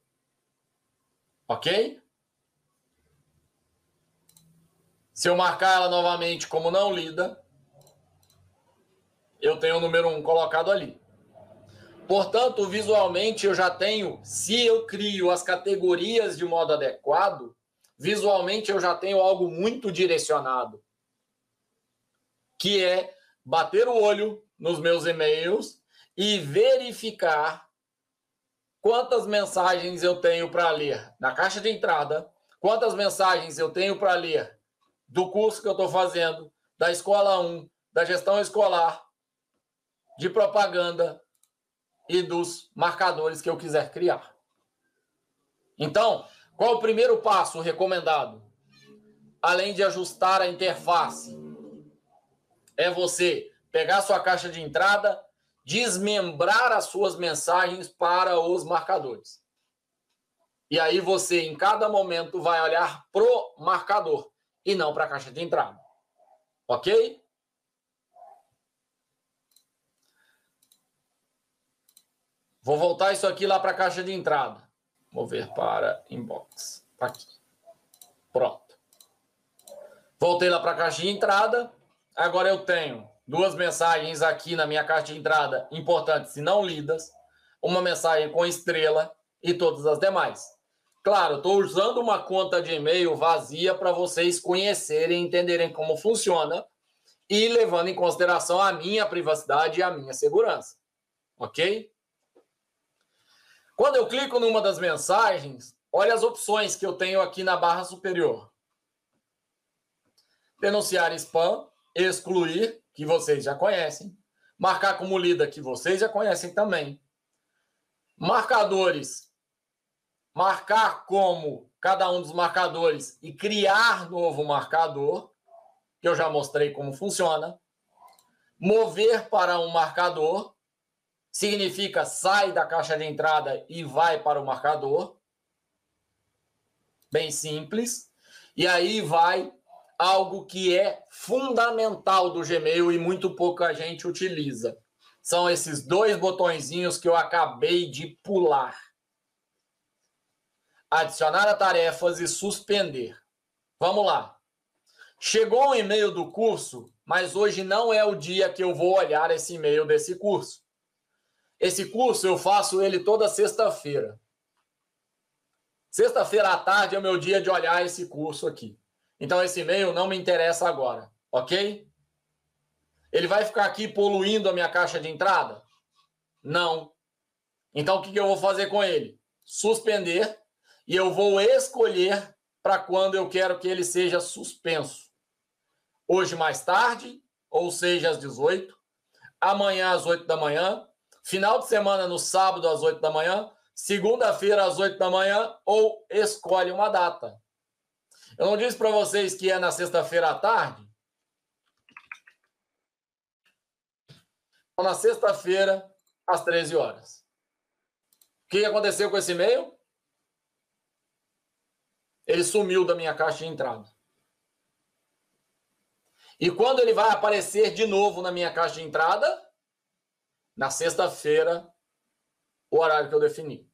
Ok? 1.47 2.01
Se 5.13 5.29
eu 5.29 5.37
marcar 5.37 5.77
ela 5.77 5.89
novamente 5.89 6.47
como 6.47 6.71
não 6.71 6.93
lida, 6.93 7.43
eu 9.41 9.59
tenho 9.59 9.79
o 9.79 9.81
número 9.81 10.09
1 10.09 10.19
um 10.19 10.23
colocado 10.23 10.71
ali. 10.71 11.01
Portanto, 12.09 12.67
visualmente 12.67 13.47
eu 13.47 13.55
já 13.55 13.69
tenho, 13.69 14.19
se 14.25 14.65
eu 14.65 14.87
crio 14.87 15.31
as 15.31 15.43
categorias 15.43 16.39
de 16.39 16.45
modo 16.47 16.73
adequado, 16.73 17.55
visualmente 17.99 18.71
eu 18.71 18.81
já 18.81 18.95
tenho 18.95 19.21
algo 19.21 19.51
muito 19.51 19.93
direcionado, 19.93 20.83
que 22.59 22.83
é 22.83 23.15
bater 23.45 23.87
o 23.87 24.03
olho 24.03 24.43
nos 24.59 24.81
meus 24.81 25.05
e-mails 25.05 25.83
e 26.17 26.39
verificar 26.39 27.69
quantas 28.81 29.27
mensagens 29.27 30.03
eu 30.03 30.19
tenho 30.19 30.51
para 30.51 30.71
ler 30.71 31.15
na 31.21 31.33
caixa 31.33 31.61
de 31.61 31.69
entrada, 31.69 32.27
quantas 32.59 32.95
mensagens 32.95 33.59
eu 33.59 33.71
tenho 33.71 33.99
para 33.99 34.15
ler 34.15 34.59
do 35.07 35.31
curso 35.31 35.61
que 35.61 35.69
eu 35.69 35.73
estou 35.73 35.91
fazendo, 35.91 36.51
da 36.79 36.91
escola 36.91 37.39
1, 37.41 37.69
da 37.93 38.07
gestão 38.07 38.41
escolar, 38.41 39.07
de 40.19 40.31
propaganda 40.31 41.23
e 42.09 42.23
dos 42.23 42.71
marcadores 42.75 43.41
que 43.41 43.51
eu 43.51 43.57
quiser 43.57 43.91
criar. 43.91 44.35
Então, 45.79 46.27
qual 46.57 46.75
o 46.77 46.81
primeiro 46.81 47.19
passo 47.19 47.61
recomendado? 47.61 48.43
Além 49.41 49.73
de 49.73 49.83
ajustar 49.85 50.41
a 50.41 50.49
interface, 50.49 51.39
é 52.77 52.91
você 52.91 53.51
pegar 53.71 54.03
sua 54.03 54.21
caixa 54.21 54.49
de 54.49 54.61
entrada 54.61 55.23
desmembrar 55.69 56.73
as 56.73 56.87
suas 56.87 57.15
mensagens 57.17 57.89
para 57.89 58.41
os 58.41 58.65
marcadores. 58.65 59.43
E 60.71 60.81
aí 60.81 60.99
você, 60.99 61.43
em 61.43 61.55
cada 61.55 61.91
momento, 61.91 62.41
vai 62.41 62.59
olhar 62.63 63.05
pro 63.13 63.55
marcador 63.59 64.31
e 64.65 64.75
não 64.75 64.95
para 64.95 65.05
a 65.05 65.09
caixa 65.09 65.31
de 65.31 65.43
entrada. 65.43 65.79
Ok? 66.67 67.23
Vou 72.69 72.77
voltar 72.77 73.15
isso 73.15 73.27
aqui 73.27 73.47
lá 73.47 73.59
para 73.59 73.71
a 73.71 73.75
caixa 73.75 74.05
de 74.05 74.13
entrada. 74.13 74.63
Mover 75.11 75.49
para 75.55 76.05
inbox. 76.11 76.85
Tá 76.99 77.07
aqui. 77.07 77.25
Pronto. 78.31 78.77
Voltei 80.21 80.51
lá 80.51 80.61
para 80.61 80.73
a 80.73 80.75
caixa 80.75 81.01
de 81.01 81.09
entrada. 81.09 81.73
Agora 82.15 82.51
eu 82.51 82.67
tenho 82.67 83.09
duas 83.27 83.55
mensagens 83.55 84.21
aqui 84.21 84.55
na 84.55 84.67
minha 84.67 84.85
caixa 84.85 85.15
de 85.15 85.19
entrada 85.19 85.67
importantes 85.73 86.37
e 86.37 86.43
não 86.43 86.63
lidas. 86.63 87.11
Uma 87.63 87.81
mensagem 87.81 88.31
com 88.31 88.45
estrela 88.45 89.11
e 89.43 89.55
todas 89.55 89.87
as 89.87 89.99
demais. 89.99 90.55
Claro, 91.03 91.37
estou 91.37 91.57
usando 91.61 92.03
uma 92.03 92.23
conta 92.23 92.61
de 92.61 92.75
e-mail 92.75 93.17
vazia 93.17 93.75
para 93.75 93.93
vocês 93.93 94.39
conhecerem, 94.39 95.25
entenderem 95.25 95.73
como 95.73 95.97
funciona 95.97 96.67
e 97.31 97.49
levando 97.49 97.89
em 97.89 97.95
consideração 97.95 98.61
a 98.61 98.75
minha 98.75 99.07
privacidade 99.07 99.81
e 99.81 99.83
a 99.83 99.91
minha 99.91 100.13
segurança. 100.13 100.77
Ok? 101.39 101.91
Quando 103.79 103.95
eu 103.95 104.09
clico 104.09 104.41
numa 104.41 104.61
das 104.61 104.81
mensagens, 104.81 105.73
olha 105.93 106.13
as 106.13 106.25
opções 106.25 106.75
que 106.75 106.85
eu 106.85 106.95
tenho 106.95 107.21
aqui 107.21 107.45
na 107.45 107.57
barra 107.57 107.85
superior. 107.85 108.53
Denunciar 110.61 111.13
spam, 111.13 111.65
excluir, 111.95 112.83
que 112.93 113.07
vocês 113.07 113.45
já 113.45 113.55
conhecem. 113.55 114.19
Marcar 114.59 114.99
como 114.99 115.17
lida, 115.17 115.47
que 115.47 115.61
vocês 115.61 116.01
já 116.01 116.09
conhecem 116.09 116.53
também. 116.53 117.01
Marcadores. 118.17 119.33
Marcar 120.35 121.07
como 121.07 121.71
cada 121.81 122.11
um 122.11 122.21
dos 122.21 122.33
marcadores 122.33 123.17
e 123.23 123.33
criar 123.33 124.11
novo 124.11 124.43
marcador, 124.43 125.33
que 126.01 126.09
eu 126.09 126.17
já 126.17 126.29
mostrei 126.29 126.73
como 126.73 126.93
funciona. 126.93 127.57
Mover 128.59 129.29
para 129.29 129.61
um 129.61 129.69
marcador, 129.69 130.58
significa 131.39 132.05
sai 132.05 132.51
da 132.51 132.67
caixa 132.67 132.99
de 132.99 133.05
entrada 133.05 133.65
e 133.69 133.85
vai 133.85 134.21
para 134.21 134.43
o 134.43 134.45
marcador. 134.45 135.17
Bem 137.13 137.31
simples. 137.31 138.11
E 138.57 138.67
aí 138.67 139.01
vai 139.01 139.49
algo 139.97 140.47
que 140.47 140.77
é 140.77 141.01
fundamental 141.09 142.33
do 142.33 142.41
Gmail 142.41 142.91
e 142.91 142.99
muito 142.99 143.37
pouca 143.37 143.73
gente 143.73 144.05
utiliza. 144.05 144.77
São 145.23 145.49
esses 145.49 145.87
dois 145.87 146.17
botõezinhos 146.17 146.99
que 146.99 147.07
eu 147.07 147.15
acabei 147.15 147.89
de 147.89 148.19
pular. 148.21 148.77
Adicionar 150.91 151.47
a 151.47 151.55
tarefas 151.55 152.19
e 152.19 152.27
suspender. 152.27 153.17
Vamos 153.79 154.05
lá. 154.05 154.37
Chegou 155.21 155.71
um 155.71 155.75
e-mail 155.77 156.11
do 156.11 156.33
curso, 156.33 156.93
mas 157.05 157.37
hoje 157.37 157.63
não 157.63 157.93
é 157.93 158.05
o 158.05 158.17
dia 158.17 158.53
que 158.53 158.65
eu 158.65 158.75
vou 158.75 158.99
olhar 158.99 159.31
esse 159.31 159.55
e-mail 159.55 159.87
desse 159.87 160.19
curso. 160.19 160.67
Esse 161.61 161.87
curso 161.87 162.27
eu 162.27 162.39
faço 162.39 162.81
ele 162.81 163.01
toda 163.01 163.29
sexta-feira. 163.29 164.19
Sexta-feira 165.91 166.53
à 166.53 166.59
tarde 166.59 166.95
é 166.95 166.99
o 166.99 167.03
meu 167.03 167.19
dia 167.19 167.41
de 167.41 167.51
olhar 167.51 167.85
esse 167.85 168.07
curso 168.07 168.47
aqui. 168.47 168.79
Então 169.19 169.43
esse 169.43 169.61
e-mail 169.61 169.93
não 169.93 170.07
me 170.07 170.17
interessa 170.17 170.69
agora, 170.69 171.11
ok? 171.33 171.89
Ele 173.11 173.27
vai 173.27 173.45
ficar 173.45 173.65
aqui 173.65 173.89
poluindo 173.89 174.49
a 174.49 174.53
minha 174.53 174.69
caixa 174.69 175.01
de 175.01 175.09
entrada? 175.09 175.63
Não. 176.43 176.93
Então 177.75 177.97
o 177.97 178.03
que 178.03 178.15
eu 178.15 178.27
vou 178.27 178.37
fazer 178.37 178.67
com 178.67 178.85
ele? 178.85 179.19
Suspender 179.45 180.39
e 180.87 180.95
eu 180.95 181.13
vou 181.13 181.41
escolher 181.41 182.37
para 182.63 182.79
quando 182.79 183.15
eu 183.15 183.29
quero 183.29 183.59
que 183.59 183.67
ele 183.67 183.83
seja 183.83 184.21
suspenso. 184.21 185.09
Hoje 186.07 186.37
mais 186.37 186.63
tarde, 186.65 187.23
ou 187.51 187.71
seja, 187.71 188.11
às 188.11 188.19
18, 188.19 188.77
amanhã 189.41 189.91
às 189.93 190.07
8 190.07 190.27
da 190.27 190.37
manhã, 190.37 190.87
final 191.29 191.59
de 191.59 191.69
semana 191.69 192.09
no 192.09 192.19
sábado 192.19 192.67
às 192.67 192.83
8 192.83 193.01
da 193.01 193.11
manhã, 193.11 193.55
segunda-feira 193.75 194.65
às 194.65 194.79
8 194.79 194.97
da 194.99 195.11
manhã, 195.11 195.55
ou 195.67 196.07
escolhe 196.09 196.71
uma 196.73 196.89
data. 196.89 197.39
Eu 198.39 198.47
não 198.47 198.57
disse 198.57 198.79
para 198.79 198.91
vocês 198.91 199.35
que 199.35 199.53
é 199.53 199.59
na 199.59 199.71
sexta-feira 199.71 200.31
à 200.31 200.39
tarde? 200.39 200.89
Então, 204.73 204.85
na 204.85 204.95
sexta-feira, 204.95 205.87
às 206.27 206.43
13 206.45 206.75
horas. 206.77 207.19
O 208.47 208.49
que 208.49 208.65
aconteceu 208.65 209.11
com 209.11 209.19
esse 209.19 209.33
e-mail? 209.33 209.79
Ele 212.27 212.43
sumiu 212.43 212.87
da 212.87 212.95
minha 212.95 213.15
caixa 213.15 213.39
de 213.39 213.47
entrada. 213.47 213.87
E 216.41 216.51
quando 216.51 216.81
ele 216.81 216.95
vai 216.95 217.11
aparecer 217.11 217.75
de 217.75 217.87
novo 217.87 218.23
na 218.23 218.33
minha 218.33 218.51
caixa 218.51 218.77
de 218.77 218.83
entrada? 218.83 219.48
Na 220.59 220.71
sexta-feira, 220.71 221.73
o 222.69 222.81
horário 222.81 223.09
que 223.09 223.15
eu 223.15 223.21
defini. 223.21 223.71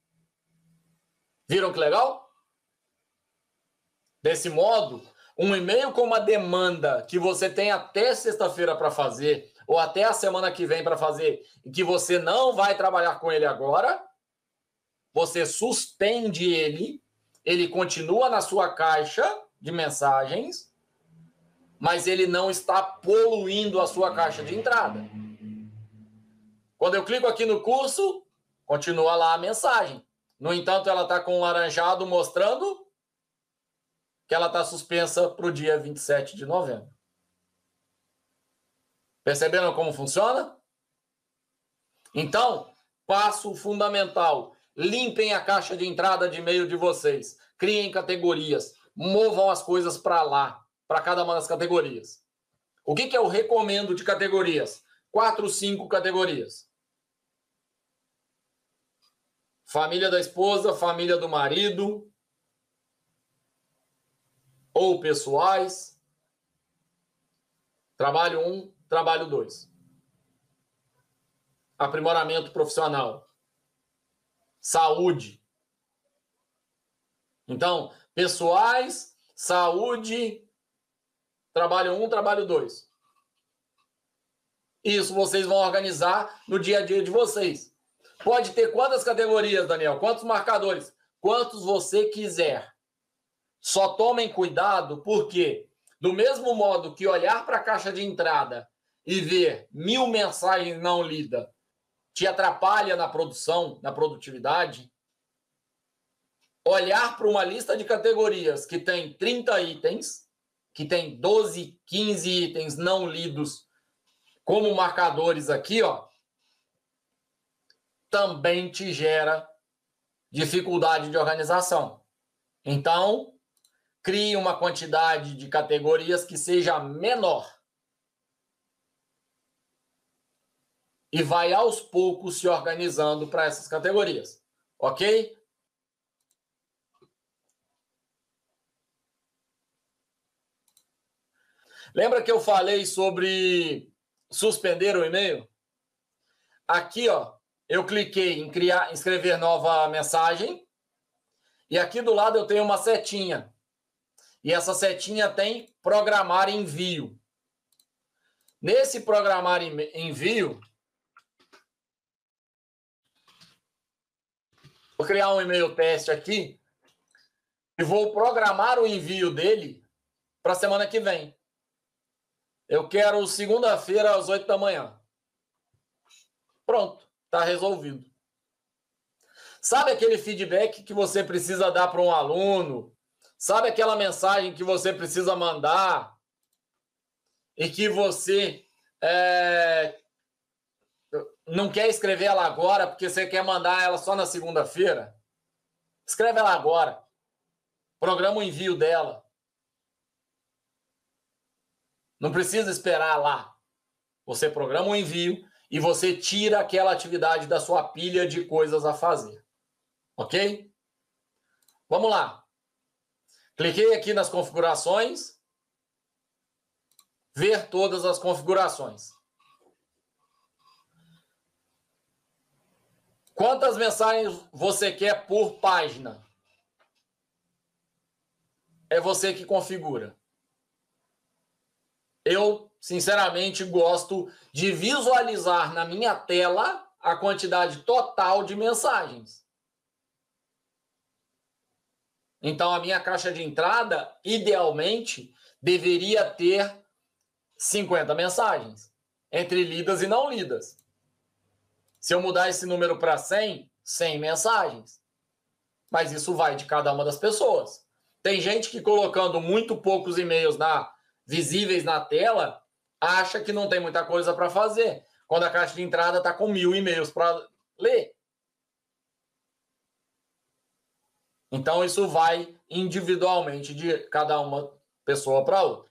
Viram 1.48 1.72
que 1.72 1.78
legal? 1.78 2.28
Desse 4.22 4.50
modo, 4.50 5.02
um 5.36 5.56
e-mail 5.56 5.92
com 5.92 6.02
uma 6.02 6.20
demanda 6.20 7.02
que 7.08 7.18
você 7.18 7.48
tem 7.48 7.70
até 7.70 8.14
sexta-feira 8.14 8.76
para 8.76 8.90
fazer, 8.90 9.50
ou 9.66 9.78
até 9.78 10.04
a 10.04 10.12
semana 10.12 10.52
que 10.52 10.66
vem 10.66 10.84
para 10.84 10.98
fazer, 10.98 11.42
e 11.64 11.70
que 11.70 11.82
você 11.82 12.18
não 12.18 12.54
vai 12.54 12.76
trabalhar 12.76 13.18
com 13.18 13.32
ele 13.32 13.46
agora, 13.46 14.06
você 15.10 15.46
suspende 15.46 16.52
ele, 16.52 17.02
ele 17.46 17.66
continua 17.66 18.28
na 18.28 18.42
sua 18.42 18.74
caixa 18.74 19.24
de 19.58 19.72
mensagens, 19.72 20.70
mas 21.78 22.06
ele 22.06 22.26
não 22.26 22.50
está 22.50 22.82
poluindo 22.82 23.80
a 23.80 23.86
sua 23.86 24.14
caixa 24.14 24.44
de 24.44 24.54
entrada. 24.54 25.23
Quando 26.84 26.96
eu 26.96 27.04
clico 27.06 27.26
aqui 27.26 27.46
no 27.46 27.62
curso, 27.62 28.26
continua 28.66 29.16
lá 29.16 29.32
a 29.32 29.38
mensagem. 29.38 30.06
No 30.38 30.52
entanto, 30.52 30.90
ela 30.90 31.04
está 31.04 31.18
com 31.18 31.38
um 31.38 31.40
laranjado 31.40 32.06
mostrando 32.06 32.86
que 34.28 34.34
ela 34.34 34.48
está 34.48 34.62
suspensa 34.62 35.30
para 35.30 35.46
o 35.46 35.50
dia 35.50 35.78
27 35.78 36.36
de 36.36 36.44
novembro. 36.44 36.92
Perceberam 39.24 39.72
como 39.72 39.94
funciona? 39.94 40.58
Então, 42.14 42.70
passo 43.06 43.54
fundamental: 43.54 44.54
limpem 44.76 45.32
a 45.32 45.42
caixa 45.42 45.74
de 45.74 45.86
entrada 45.86 46.28
de 46.28 46.40
e-mail 46.40 46.68
de 46.68 46.76
vocês, 46.76 47.38
criem 47.56 47.90
categorias, 47.90 48.74
movam 48.94 49.50
as 49.50 49.62
coisas 49.62 49.96
para 49.96 50.22
lá, 50.22 50.62
para 50.86 51.00
cada 51.00 51.24
uma 51.24 51.32
das 51.32 51.46
categorias. 51.46 52.22
O 52.84 52.94
que, 52.94 53.08
que 53.08 53.16
eu 53.16 53.26
recomendo 53.26 53.94
de 53.94 54.04
categorias? 54.04 54.84
Quatro, 55.10 55.48
cinco 55.48 55.88
categorias. 55.88 56.73
Família 59.74 60.08
da 60.08 60.20
esposa, 60.20 60.72
família 60.72 61.16
do 61.16 61.28
marido, 61.28 62.08
ou 64.72 65.00
pessoais. 65.00 66.00
Trabalho 67.96 68.38
1, 68.38 68.52
um, 68.52 68.74
trabalho 68.88 69.26
2. 69.26 69.68
Aprimoramento 71.76 72.52
profissional. 72.52 73.28
Saúde. 74.60 75.42
Então, 77.48 77.92
pessoais, 78.14 79.18
saúde, 79.34 80.48
trabalho 81.52 81.94
1, 81.94 82.04
um, 82.04 82.08
trabalho 82.08 82.46
2. 82.46 82.88
Isso 84.84 85.12
vocês 85.12 85.44
vão 85.44 85.56
organizar 85.56 86.44
no 86.46 86.60
dia 86.60 86.78
a 86.78 86.86
dia 86.86 87.02
de 87.02 87.10
vocês. 87.10 87.73
Pode 88.24 88.52
ter 88.52 88.72
quantas 88.72 89.04
categorias, 89.04 89.68
Daniel? 89.68 89.98
Quantos 89.98 90.24
marcadores? 90.24 90.92
Quantos 91.20 91.62
você 91.62 92.06
quiser. 92.06 92.72
Só 93.60 93.94
tomem 93.94 94.32
cuidado, 94.32 95.02
porque 95.02 95.68
do 96.00 96.12
mesmo 96.12 96.54
modo 96.54 96.94
que 96.94 97.06
olhar 97.06 97.44
para 97.44 97.58
a 97.58 97.62
caixa 97.62 97.92
de 97.92 98.02
entrada 98.02 98.66
e 99.06 99.20
ver 99.20 99.68
mil 99.70 100.06
mensagens 100.06 100.80
não 100.80 101.02
lidas 101.02 101.46
te 102.14 102.26
atrapalha 102.26 102.96
na 102.96 103.08
produção, 103.08 103.78
na 103.82 103.92
produtividade, 103.92 104.90
olhar 106.64 107.16
para 107.16 107.28
uma 107.28 107.44
lista 107.44 107.76
de 107.76 107.84
categorias 107.84 108.64
que 108.64 108.78
tem 108.78 109.12
30 109.12 109.60
itens, 109.60 110.28
que 110.72 110.84
tem 110.84 111.20
12, 111.20 111.78
15 111.86 112.30
itens 112.30 112.76
não 112.76 113.06
lidos 113.06 113.66
como 114.44 114.74
marcadores 114.74 115.50
aqui, 115.50 115.82
ó, 115.82 116.03
também 118.14 118.70
te 118.70 118.92
gera 118.92 119.44
dificuldade 120.30 121.10
de 121.10 121.16
organização. 121.16 122.00
Então, 122.64 123.36
crie 124.04 124.36
uma 124.36 124.56
quantidade 124.56 125.36
de 125.36 125.48
categorias 125.48 126.24
que 126.24 126.38
seja 126.38 126.78
menor. 126.78 127.52
E 131.12 131.24
vai 131.24 131.52
aos 131.52 131.80
poucos 131.80 132.38
se 132.38 132.46
organizando 132.46 133.26
para 133.26 133.46
essas 133.46 133.66
categorias. 133.66 134.40
Ok? 134.78 135.36
Lembra 141.92 142.22
que 142.22 142.30
eu 142.30 142.38
falei 142.40 142.86
sobre 142.86 143.92
suspender 144.30 144.96
o 144.96 145.04
e-mail? 145.04 145.48
Aqui, 146.68 147.08
ó, 147.08 147.33
eu 147.68 147.84
cliquei 147.86 148.40
em 148.40 148.50
criar, 148.50 148.92
escrever 148.92 149.38
nova 149.38 149.88
mensagem. 149.88 150.66
E 151.70 151.78
aqui 151.78 152.02
do 152.02 152.12
lado 152.12 152.38
eu 152.38 152.46
tenho 152.46 152.62
uma 152.62 152.78
setinha. 152.78 153.52
E 154.42 154.52
essa 154.52 154.74
setinha 154.74 155.30
tem 155.30 155.74
programar 155.82 156.48
envio. 156.48 157.18
Nesse 158.60 159.00
programar 159.00 159.62
envio, 159.62 160.60
vou 164.96 165.06
criar 165.06 165.34
um 165.34 165.40
e-mail 165.40 165.74
teste 165.74 166.10
aqui 166.10 166.60
e 167.78 167.84
vou 167.84 168.12
programar 168.12 168.78
o 168.78 168.86
envio 168.86 169.30
dele 169.30 169.84
para 170.42 170.54
semana 170.54 170.86
que 170.86 171.00
vem. 171.00 171.36
Eu 172.68 172.88
quero 172.88 173.26
segunda-feira 173.26 174.16
às 174.16 174.28
8 174.28 174.46
da 174.46 174.56
manhã. 174.56 174.98
Pronto, 176.64 177.03
está 177.34 177.44
resolvido. 177.44 178.08
Sabe 179.60 179.90
aquele 179.90 180.16
feedback 180.16 180.82
que 180.82 180.94
você 180.94 181.24
precisa 181.24 181.70
dar 181.70 181.88
para 181.88 182.00
um 182.00 182.10
aluno? 182.10 182.96
Sabe 183.36 183.68
aquela 183.68 183.96
mensagem 183.96 184.54
que 184.54 184.62
você 184.62 184.92
precisa 184.92 185.34
mandar 185.34 186.16
e 187.56 187.68
que 187.68 187.88
você 187.88 188.64
é, 189.02 189.98
não 191.46 191.70
quer 191.70 191.88
escrever 191.88 192.26
ela 192.26 192.44
agora 192.46 192.86
porque 192.86 193.08
você 193.08 193.26
quer 193.26 193.42
mandar 193.42 193.82
ela 193.82 193.98
só 193.98 194.14
na 194.14 194.26
segunda-feira? 194.26 195.18
Escreve 196.06 196.38
ela 196.38 196.54
agora. 196.54 197.02
Programa 197.98 198.38
o 198.38 198.42
envio 198.42 198.76
dela. 198.76 199.24
Não 202.20 202.30
precisa 202.30 202.70
esperar 202.70 203.16
lá. 203.16 203.56
Você 204.26 204.48
programa 204.48 204.88
o 204.88 204.96
envio 204.96 205.44
e 205.74 205.80
você 205.80 206.16
tira 206.16 206.60
aquela 206.60 206.92
atividade 206.92 207.48
da 207.48 207.58
sua 207.58 207.88
pilha 207.88 208.28
de 208.28 208.44
coisas 208.44 208.84
a 208.84 208.94
fazer. 208.94 209.44
Ok? 210.16 210.72
Vamos 211.88 212.08
lá. 212.08 212.46
Cliquei 213.56 213.92
aqui 213.92 214.14
nas 214.14 214.28
configurações. 214.28 215.36
Ver 217.34 217.68
todas 217.70 218.04
as 218.04 218.20
configurações. 218.20 219.10
Quantas 223.34 223.76
mensagens 223.76 224.32
você 224.52 224.92
quer 224.92 225.26
por 225.26 225.58
página? 225.58 226.24
É 228.88 229.00
você 229.00 229.34
que 229.34 229.44
configura. 229.44 230.16
Eu, 232.24 232.70
sinceramente, 232.84 233.64
gosto 233.64 234.30
de 234.52 234.70
visualizar 234.70 235.72
na 235.72 235.86
minha 235.86 236.14
tela 236.14 236.86
a 237.00 237.16
quantidade 237.16 237.78
total 237.78 238.44
de 238.44 238.54
mensagens. 238.54 239.42
Então, 242.42 242.74
a 242.74 242.80
minha 242.80 243.00
caixa 243.00 243.32
de 243.32 243.42
entrada, 243.42 244.14
idealmente, 244.22 245.34
deveria 245.62 246.28
ter 246.28 246.76
50 247.56 248.14
mensagens, 248.14 248.92
entre 249.32 249.64
lidas 249.64 250.02
e 250.02 250.06
não 250.06 250.28
lidas. 250.28 250.76
Se 251.98 252.12
eu 252.12 252.20
mudar 252.20 252.50
esse 252.50 252.66
número 252.66 252.98
para 252.98 253.16
100, 253.16 253.70
100 253.82 254.18
mensagens. 254.18 255.00
Mas 255.90 256.12
isso 256.12 256.34
vai 256.34 256.54
de 256.54 256.66
cada 256.66 256.92
uma 256.92 257.02
das 257.02 257.16
pessoas. 257.16 257.82
Tem 258.22 258.42
gente 258.42 258.68
que 258.68 258.82
colocando 258.82 259.40
muito 259.40 259.74
poucos 259.74 260.18
e-mails 260.18 260.58
na 260.58 260.92
visíveis 261.26 261.82
na 261.82 261.98
tela 262.04 262.62
acha 263.04 263.40
que 263.40 263.52
não 263.52 263.68
tem 263.68 263.80
muita 263.80 264.04
coisa 264.04 264.34
para 264.34 264.50
fazer, 264.50 265.04
quando 265.26 265.44
a 265.44 265.50
caixa 265.50 265.74
de 265.74 265.82
entrada 265.82 266.18
está 266.18 266.32
com 266.32 266.48
mil 266.48 266.74
e-mails 266.74 267.10
para 267.10 267.46
ler. 267.78 268.14
Então, 271.50 271.84
isso 271.84 272.08
vai 272.08 272.54
individualmente 272.68 273.74
de 273.74 273.98
cada 274.08 274.40
uma 274.40 274.72
pessoa 275.04 275.44
para 275.44 275.62
outra. 275.62 275.90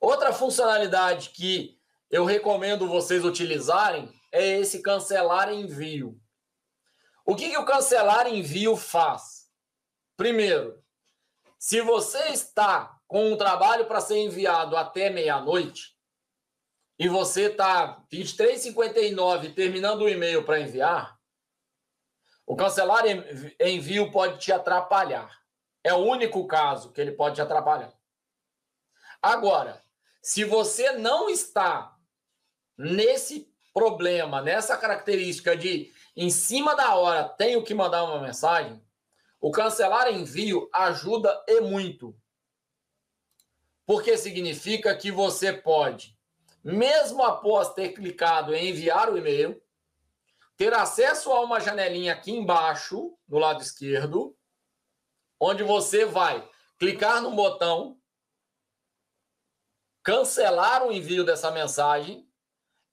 Outra 0.00 0.32
funcionalidade 0.32 1.30
que 1.30 1.78
eu 2.10 2.24
recomendo 2.24 2.88
vocês 2.88 3.24
utilizarem 3.24 4.12
é 4.32 4.58
esse 4.58 4.82
cancelar 4.82 5.52
envio. 5.52 6.20
O 7.24 7.34
que, 7.34 7.50
que 7.50 7.56
o 7.56 7.64
cancelar 7.64 8.26
envio 8.26 8.76
faz? 8.76 9.48
Primeiro, 10.16 10.82
se 11.58 11.80
você 11.80 12.28
está 12.28 13.00
com 13.06 13.32
um 13.32 13.36
trabalho 13.36 13.86
para 13.86 14.00
ser 14.00 14.18
enviado 14.18 14.76
até 14.76 15.08
meia-noite 15.08 15.93
e 16.98 17.08
você 17.08 17.46
está 17.46 18.02
23h59 18.12 19.54
terminando 19.54 20.02
o 20.02 20.08
e-mail 20.08 20.44
para 20.44 20.60
enviar, 20.60 21.18
o 22.46 22.54
cancelar 22.54 23.04
envio 23.60 24.10
pode 24.10 24.38
te 24.38 24.52
atrapalhar. 24.52 25.42
É 25.82 25.92
o 25.92 25.98
único 25.98 26.46
caso 26.46 26.92
que 26.92 27.00
ele 27.00 27.12
pode 27.12 27.36
te 27.36 27.42
atrapalhar. 27.42 27.92
Agora, 29.20 29.82
se 30.22 30.44
você 30.44 30.92
não 30.92 31.28
está 31.28 31.96
nesse 32.76 33.52
problema, 33.72 34.40
nessa 34.40 34.76
característica 34.76 35.56
de 35.56 35.92
em 36.16 36.30
cima 36.30 36.76
da 36.76 36.94
hora 36.94 37.28
tenho 37.28 37.64
que 37.64 37.74
mandar 37.74 38.04
uma 38.04 38.20
mensagem, 38.20 38.82
o 39.40 39.50
cancelar 39.50 40.08
envio 40.08 40.68
ajuda 40.72 41.44
e 41.48 41.60
muito. 41.60 42.16
Porque 43.84 44.16
significa 44.16 44.96
que 44.96 45.10
você 45.10 45.52
pode, 45.52 46.13
mesmo 46.64 47.22
após 47.22 47.74
ter 47.74 47.90
clicado 47.90 48.54
em 48.54 48.70
enviar 48.70 49.12
o 49.12 49.18
e-mail, 49.18 49.62
ter 50.56 50.72
acesso 50.72 51.30
a 51.30 51.40
uma 51.40 51.60
janelinha 51.60 52.12
aqui 52.12 52.32
embaixo, 52.32 53.16
no 53.28 53.38
lado 53.38 53.62
esquerdo, 53.62 54.34
onde 55.38 55.62
você 55.62 56.04
vai 56.04 56.48
clicar 56.78 57.20
no 57.20 57.32
botão 57.32 57.98
cancelar 60.04 60.86
o 60.86 60.92
envio 60.92 61.24
dessa 61.24 61.50
mensagem. 61.50 62.28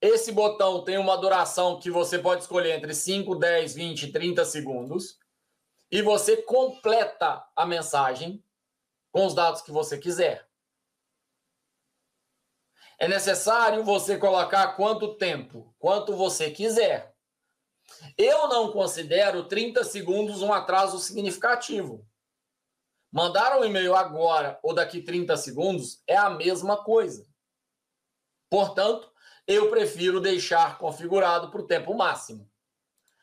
Esse 0.00 0.32
botão 0.32 0.82
tem 0.82 0.96
uma 0.96 1.16
duração 1.16 1.78
que 1.78 1.90
você 1.90 2.18
pode 2.18 2.40
escolher 2.40 2.72
entre 2.72 2.94
5, 2.94 3.36
10, 3.36 3.74
20, 3.74 4.10
30 4.10 4.44
segundos. 4.46 5.18
E 5.90 6.00
você 6.00 6.38
completa 6.38 7.46
a 7.54 7.66
mensagem 7.66 8.42
com 9.12 9.26
os 9.26 9.34
dados 9.34 9.60
que 9.60 9.70
você 9.70 9.98
quiser. 9.98 10.48
É 13.02 13.08
necessário 13.08 13.82
você 13.82 14.16
colocar 14.16 14.76
quanto 14.76 15.16
tempo, 15.16 15.74
quanto 15.76 16.14
você 16.14 16.52
quiser. 16.52 17.12
Eu 18.16 18.46
não 18.46 18.70
considero 18.70 19.48
30 19.48 19.82
segundos 19.82 20.40
um 20.40 20.52
atraso 20.52 21.00
significativo. 21.00 22.06
Mandar 23.10 23.58
um 23.58 23.64
e-mail 23.64 23.96
agora 23.96 24.56
ou 24.62 24.72
daqui 24.72 25.02
30 25.02 25.36
segundos 25.36 26.00
é 26.06 26.16
a 26.16 26.30
mesma 26.30 26.76
coisa. 26.76 27.26
Portanto, 28.48 29.10
eu 29.48 29.68
prefiro 29.68 30.20
deixar 30.20 30.78
configurado 30.78 31.50
para 31.50 31.60
o 31.60 31.66
tempo 31.66 31.94
máximo. 31.94 32.48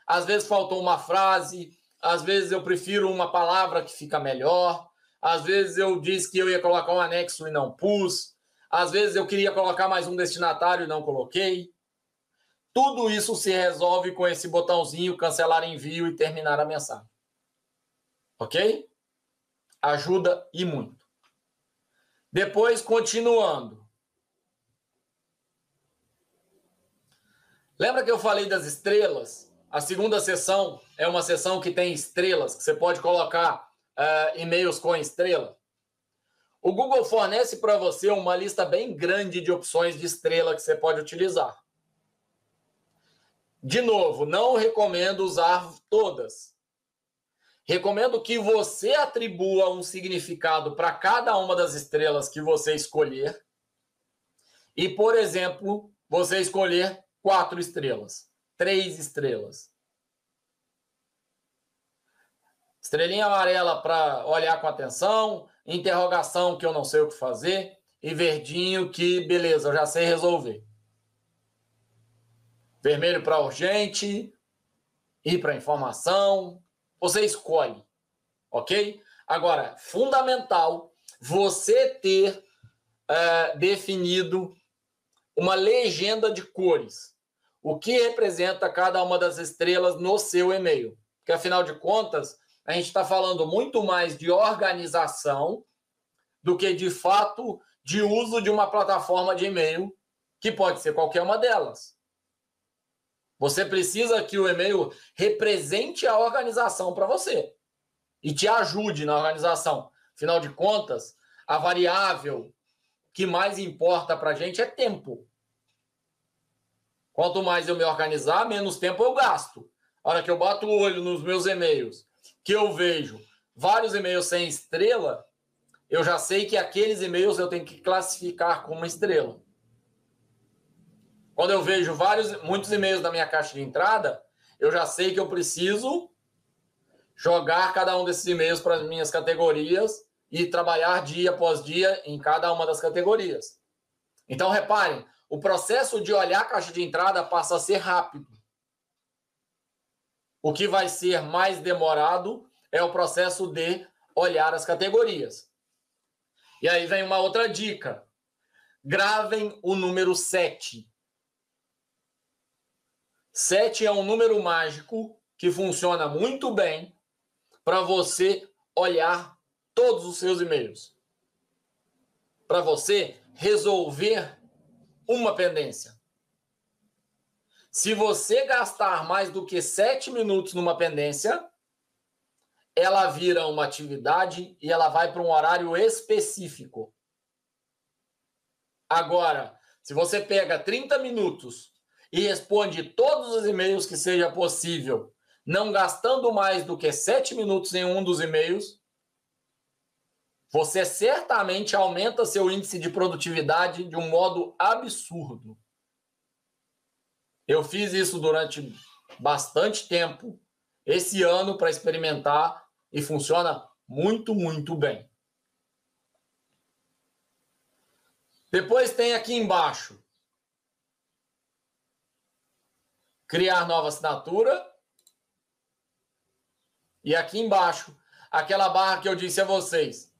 Às 0.06 0.26
vezes 0.26 0.46
faltou 0.46 0.82
uma 0.82 1.00
frase, 1.00 1.72
às 2.02 2.22
vezes 2.22 2.52
eu 2.52 2.62
prefiro 2.66 3.10
uma 3.10 3.32
palavra 3.32 3.82
que 3.82 3.94
fica 3.94 4.20
melhor, 4.20 4.90
às 5.22 5.44
vezes 5.44 5.78
eu 5.78 6.02
disse 6.02 6.30
que 6.30 6.38
eu 6.38 6.50
ia 6.50 6.62
colocar 6.62 6.92
um 6.94 7.00
anexo 7.00 7.48
e 7.48 7.52
não 7.52 7.72
pus, 7.72 8.38
às 8.70 8.92
vezes 8.92 9.16
eu 9.16 9.26
queria 9.26 9.52
colocar 9.52 9.88
mais 9.88 10.08
um 10.08 10.16
destinatário 10.16 10.86
e 10.86 10.88
não 10.88 11.02
coloquei. 11.02 11.74
Tudo 12.72 13.10
isso 13.10 13.36
se 13.36 13.52
resolve 13.52 14.12
com 14.12 14.28
esse 14.28 14.48
botãozinho 14.48 15.18
cancelar 15.18 15.64
envio 15.64 16.08
e 16.08 16.16
terminar 16.16 16.60
a 16.60 16.66
mensagem. 16.66 17.10
Ok? 18.38 18.88
Ajuda 19.82 20.48
e 20.54 20.64
muito. 20.64 21.04
Depois, 22.32 22.82
continuando. 22.82 23.84
Lembra 27.78 28.04
que 28.04 28.12
eu 28.12 28.20
falei 28.20 28.46
das 28.46 28.66
estrelas? 28.66 29.52
A 29.72 29.82
segunda 29.82 30.20
sessão 30.20 30.80
é 30.98 31.08
uma 31.08 31.22
sessão 31.22 31.60
que 31.60 31.72
tem 31.72 31.94
estrelas, 31.94 32.56
que 32.56 32.64
você 32.64 32.74
pode 32.74 33.02
colocar 33.02 33.72
uh, 33.98 34.38
e-mails 34.38 34.80
com 34.80 34.96
estrela. 34.96 35.59
O 36.62 36.74
Google 36.74 37.06
fornece 37.06 37.58
para 37.58 37.78
você 37.78 38.10
uma 38.10 38.36
lista 38.36 38.66
bem 38.66 38.96
grande 38.96 39.40
de 39.40 39.52
opções 39.52 39.98
de 39.98 40.06
estrela 40.06 40.54
que 40.54 40.62
você 40.62 40.76
pode 40.76 41.00
utilizar. 41.00 41.58
De 43.62 43.82
novo, 43.82 44.26
não 44.26 44.56
recomendo 44.56 45.22
usar 45.22 45.72
todas. 45.90 46.54
Recomendo 47.64 48.22
que 48.22 48.40
você 48.40 48.94
atribua 48.94 49.70
um 49.70 49.84
significado 49.84 50.76
para 50.76 50.92
cada 50.92 51.38
uma 51.38 51.56
das 51.56 51.74
estrelas 51.74 52.28
que 52.28 52.42
você 52.42 52.74
escolher. 52.74 53.46
E, 54.76 54.90
por 54.90 55.16
exemplo, 55.16 55.94
você 56.10 56.40
escolher 56.40 57.04
quatro 57.22 57.60
estrelas, 57.60 58.30
três 58.58 58.98
estrelas. 58.98 59.70
Estrelinha 62.82 63.28
amarela 63.28 63.82
para 63.82 64.26
olhar 64.26 64.60
com 64.60 64.68
atenção, 64.68 65.48
interrogação 65.66 66.58
que 66.58 66.66
eu 66.66 66.74
não 66.74 66.84
sei 66.84 67.02
o 67.02 67.10
que 67.10 67.18
fazer, 67.18 67.78
e 68.02 68.14
verdinho 68.14 68.92
que, 68.92 69.22
beleza, 69.22 69.70
eu 69.70 69.74
já 69.74 69.86
sei 69.86 70.06
resolver. 70.06 70.64
Vermelho 72.82 73.22
para 73.22 73.40
urgente, 73.40 74.34
ir 75.24 75.38
para 75.40 75.56
informação, 75.56 76.64
você 77.00 77.26
escolhe, 77.26 77.84
ok? 78.50 79.02
Agora, 79.28 79.76
fundamental 79.78 80.94
você 81.20 81.90
ter 81.96 82.44
é, 83.08 83.58
definido 83.58 84.56
uma 85.36 85.56
legenda 85.56 86.32
de 86.32 86.44
cores. 86.44 87.16
O 87.62 87.78
que 87.78 87.92
representa 87.92 88.72
cada 88.72 89.04
uma 89.04 89.20
das 89.20 89.38
estrelas 89.38 90.00
no 90.00 90.18
seu 90.18 90.54
e-mail. 90.54 90.98
Porque, 91.18 91.34
afinal 91.34 91.64
de 91.64 91.78
contas, 91.78 92.38
a 92.70 92.74
gente 92.74 92.86
está 92.86 93.04
falando 93.04 93.48
muito 93.48 93.84
mais 93.84 94.16
de 94.16 94.30
organização 94.30 95.66
do 96.44 96.56
que, 96.56 96.72
de 96.72 96.92
fato, 96.92 97.60
de 97.84 98.04
uso 98.04 98.40
de 98.42 98.52
uma 98.52 98.70
plataforma 98.70 99.36
de 99.36 99.46
e-mail, 99.46 99.92
que 100.40 100.52
pode 100.52 100.80
ser 100.80 100.94
qualquer 100.94 101.24
uma 101.24 101.40
delas. 101.40 101.98
Você 103.40 103.66
precisa 103.66 104.24
que 104.24 104.38
o 104.38 104.48
e-mail 104.48 104.94
represente 105.16 106.06
a 106.06 106.20
organização 106.20 106.94
para 106.94 107.08
você 107.08 107.52
e 108.22 108.36
te 108.36 108.48
ajude 108.48 109.04
na 109.04 109.18
organização. 109.18 109.90
Afinal 110.16 110.40
de 110.40 110.50
contas, 110.50 111.18
a 111.48 111.58
variável 111.58 112.54
que 113.12 113.26
mais 113.26 113.58
importa 113.58 114.16
para 114.16 114.30
a 114.30 114.36
gente 114.36 114.62
é 114.62 114.68
tempo. 114.68 115.28
Quanto 117.14 117.42
mais 117.42 117.68
eu 117.68 117.76
me 117.76 117.84
organizar, 117.84 118.48
menos 118.48 118.78
tempo 118.78 119.04
eu 119.04 119.16
gasto. 119.16 119.68
A 120.04 120.12
hora 120.12 120.22
que 120.22 120.30
eu 120.30 120.38
bato 120.38 120.68
o 120.68 120.80
olho 120.80 121.04
nos 121.04 121.24
meus 121.24 121.48
e-mails, 121.48 122.08
que 122.44 122.54
eu 122.54 122.74
vejo 122.74 123.20
vários 123.56 123.94
e-mails 123.94 124.28
sem 124.28 124.48
estrela, 124.48 125.26
eu 125.90 126.04
já 126.04 126.18
sei 126.18 126.46
que 126.46 126.56
aqueles 126.56 127.02
e-mails 127.02 127.40
eu 127.40 127.48
tenho 127.48 127.66
que 127.66 127.82
classificar 127.82 128.64
como 128.64 128.86
estrela. 128.86 129.42
Quando 131.36 131.52
eu 131.52 131.62
vejo 131.62 131.94
vários, 131.94 132.42
muitos 132.44 132.72
e-mails 132.72 133.02
na 133.02 133.12
minha 133.12 133.28
caixa 133.28 133.54
de 133.54 133.62
entrada, 133.62 134.22
eu 134.60 134.72
já 134.72 134.86
sei 134.86 135.14
que 135.14 135.20
eu 135.20 135.28
preciso 135.28 136.12
jogar 137.16 137.74
cada 137.74 137.98
um 137.98 138.06
desses 138.06 138.26
e-mails 138.26 138.60
para 138.60 138.76
as 138.76 138.84
minhas 138.84 139.10
categorias 139.10 140.06
e 140.32 140.46
trabalhar 140.46 141.04
dia 141.04 141.32
após 141.32 141.64
dia 141.64 142.02
em 142.06 142.20
cada 142.20 142.52
uma 142.54 142.66
das 142.66 142.80
categorias. 142.80 143.60
Então, 144.28 144.50
reparem, 144.50 145.06
o 145.30 145.40
processo 145.40 146.02
de 146.02 146.14
olhar 146.14 146.42
a 146.42 146.46
caixa 146.46 146.72
de 146.72 146.84
entrada 146.84 147.24
passa 147.24 147.56
a 147.56 147.60
ser 147.60 147.78
rápido. 147.78 148.28
O 150.42 150.54
que 150.54 150.68
vai 150.68 150.88
ser 150.88 151.22
mais 151.22 151.60
demorado 151.60 152.50
é 152.72 152.82
o 152.82 152.92
processo 152.92 153.48
de 153.48 153.86
olhar 154.16 154.54
as 154.54 154.66
categorias. 154.66 155.50
E 156.62 156.70
aí 156.70 156.86
vem 156.86 157.04
uma 157.04 157.18
outra 157.18 157.48
dica. 157.48 158.06
Gravem 158.84 159.60
o 159.62 159.76
número 159.76 160.16
7. 160.16 160.90
7 163.34 163.86
é 163.86 163.92
um 163.92 164.04
número 164.04 164.42
mágico 164.42 165.20
que 165.38 165.52
funciona 165.52 166.08
muito 166.08 166.54
bem 166.54 166.98
para 167.64 167.82
você 167.82 168.50
olhar 168.76 169.38
todos 169.74 170.06
os 170.06 170.18
seus 170.18 170.42
e-mails. 170.42 170.96
Para 172.48 172.62
você 172.62 173.22
resolver 173.34 174.38
uma 175.08 175.36
pendência. 175.36 175.99
Se 177.72 177.94
você 177.94 178.46
gastar 178.46 179.08
mais 179.08 179.30
do 179.30 179.46
que 179.46 179.62
sete 179.62 180.10
minutos 180.12 180.54
numa 180.54 180.78
pendência, 180.78 181.48
ela 182.76 183.10
vira 183.12 183.46
uma 183.48 183.66
atividade 183.66 184.58
e 184.62 184.72
ela 184.72 184.90
vai 184.90 185.12
para 185.12 185.22
um 185.22 185.30
horário 185.30 185.78
específico. 185.78 186.94
Agora, 188.90 189.58
se 189.84 189.94
você 189.94 190.20
pega 190.20 190.58
30 190.58 190.98
minutos 190.98 191.72
e 192.12 192.22
responde 192.22 192.84
todos 192.84 193.36
os 193.36 193.46
e-mails 193.46 193.86
que 193.86 193.96
seja 193.96 194.32
possível, 194.32 195.14
não 195.46 195.72
gastando 195.72 196.32
mais 196.34 196.64
do 196.64 196.78
que 196.78 196.92
sete 196.92 197.36
minutos 197.36 197.74
em 197.74 197.86
um 197.86 198.04
dos 198.04 198.20
e-mails, 198.20 198.80
você 200.52 200.84
certamente 200.84 201.76
aumenta 201.76 202.26
seu 202.26 202.50
índice 202.50 202.80
de 202.80 202.90
produtividade 202.90 203.84
de 203.84 203.96
um 203.96 204.10
modo 204.10 204.56
absurdo. 204.58 205.56
Eu 207.50 207.64
fiz 207.64 207.94
isso 207.94 208.20
durante 208.20 208.72
bastante 209.20 209.88
tempo, 209.88 210.40
esse 210.86 211.24
ano, 211.24 211.58
para 211.58 211.72
experimentar 211.72 212.64
e 212.92 213.02
funciona 213.02 213.68
muito, 213.88 214.36
muito 214.36 214.76
bem. 214.76 215.10
Depois 218.52 218.94
tem 218.94 219.16
aqui 219.16 219.34
embaixo 219.34 220.00
criar 223.28 223.68
nova 223.68 223.88
assinatura. 223.88 224.72
E 227.04 227.16
aqui 227.16 227.40
embaixo, 227.40 227.98
aquela 228.30 228.70
barra 228.70 229.02
que 229.02 229.10
eu 229.10 229.16
disse 229.16 229.42
a 229.42 229.46
vocês 229.46 230.14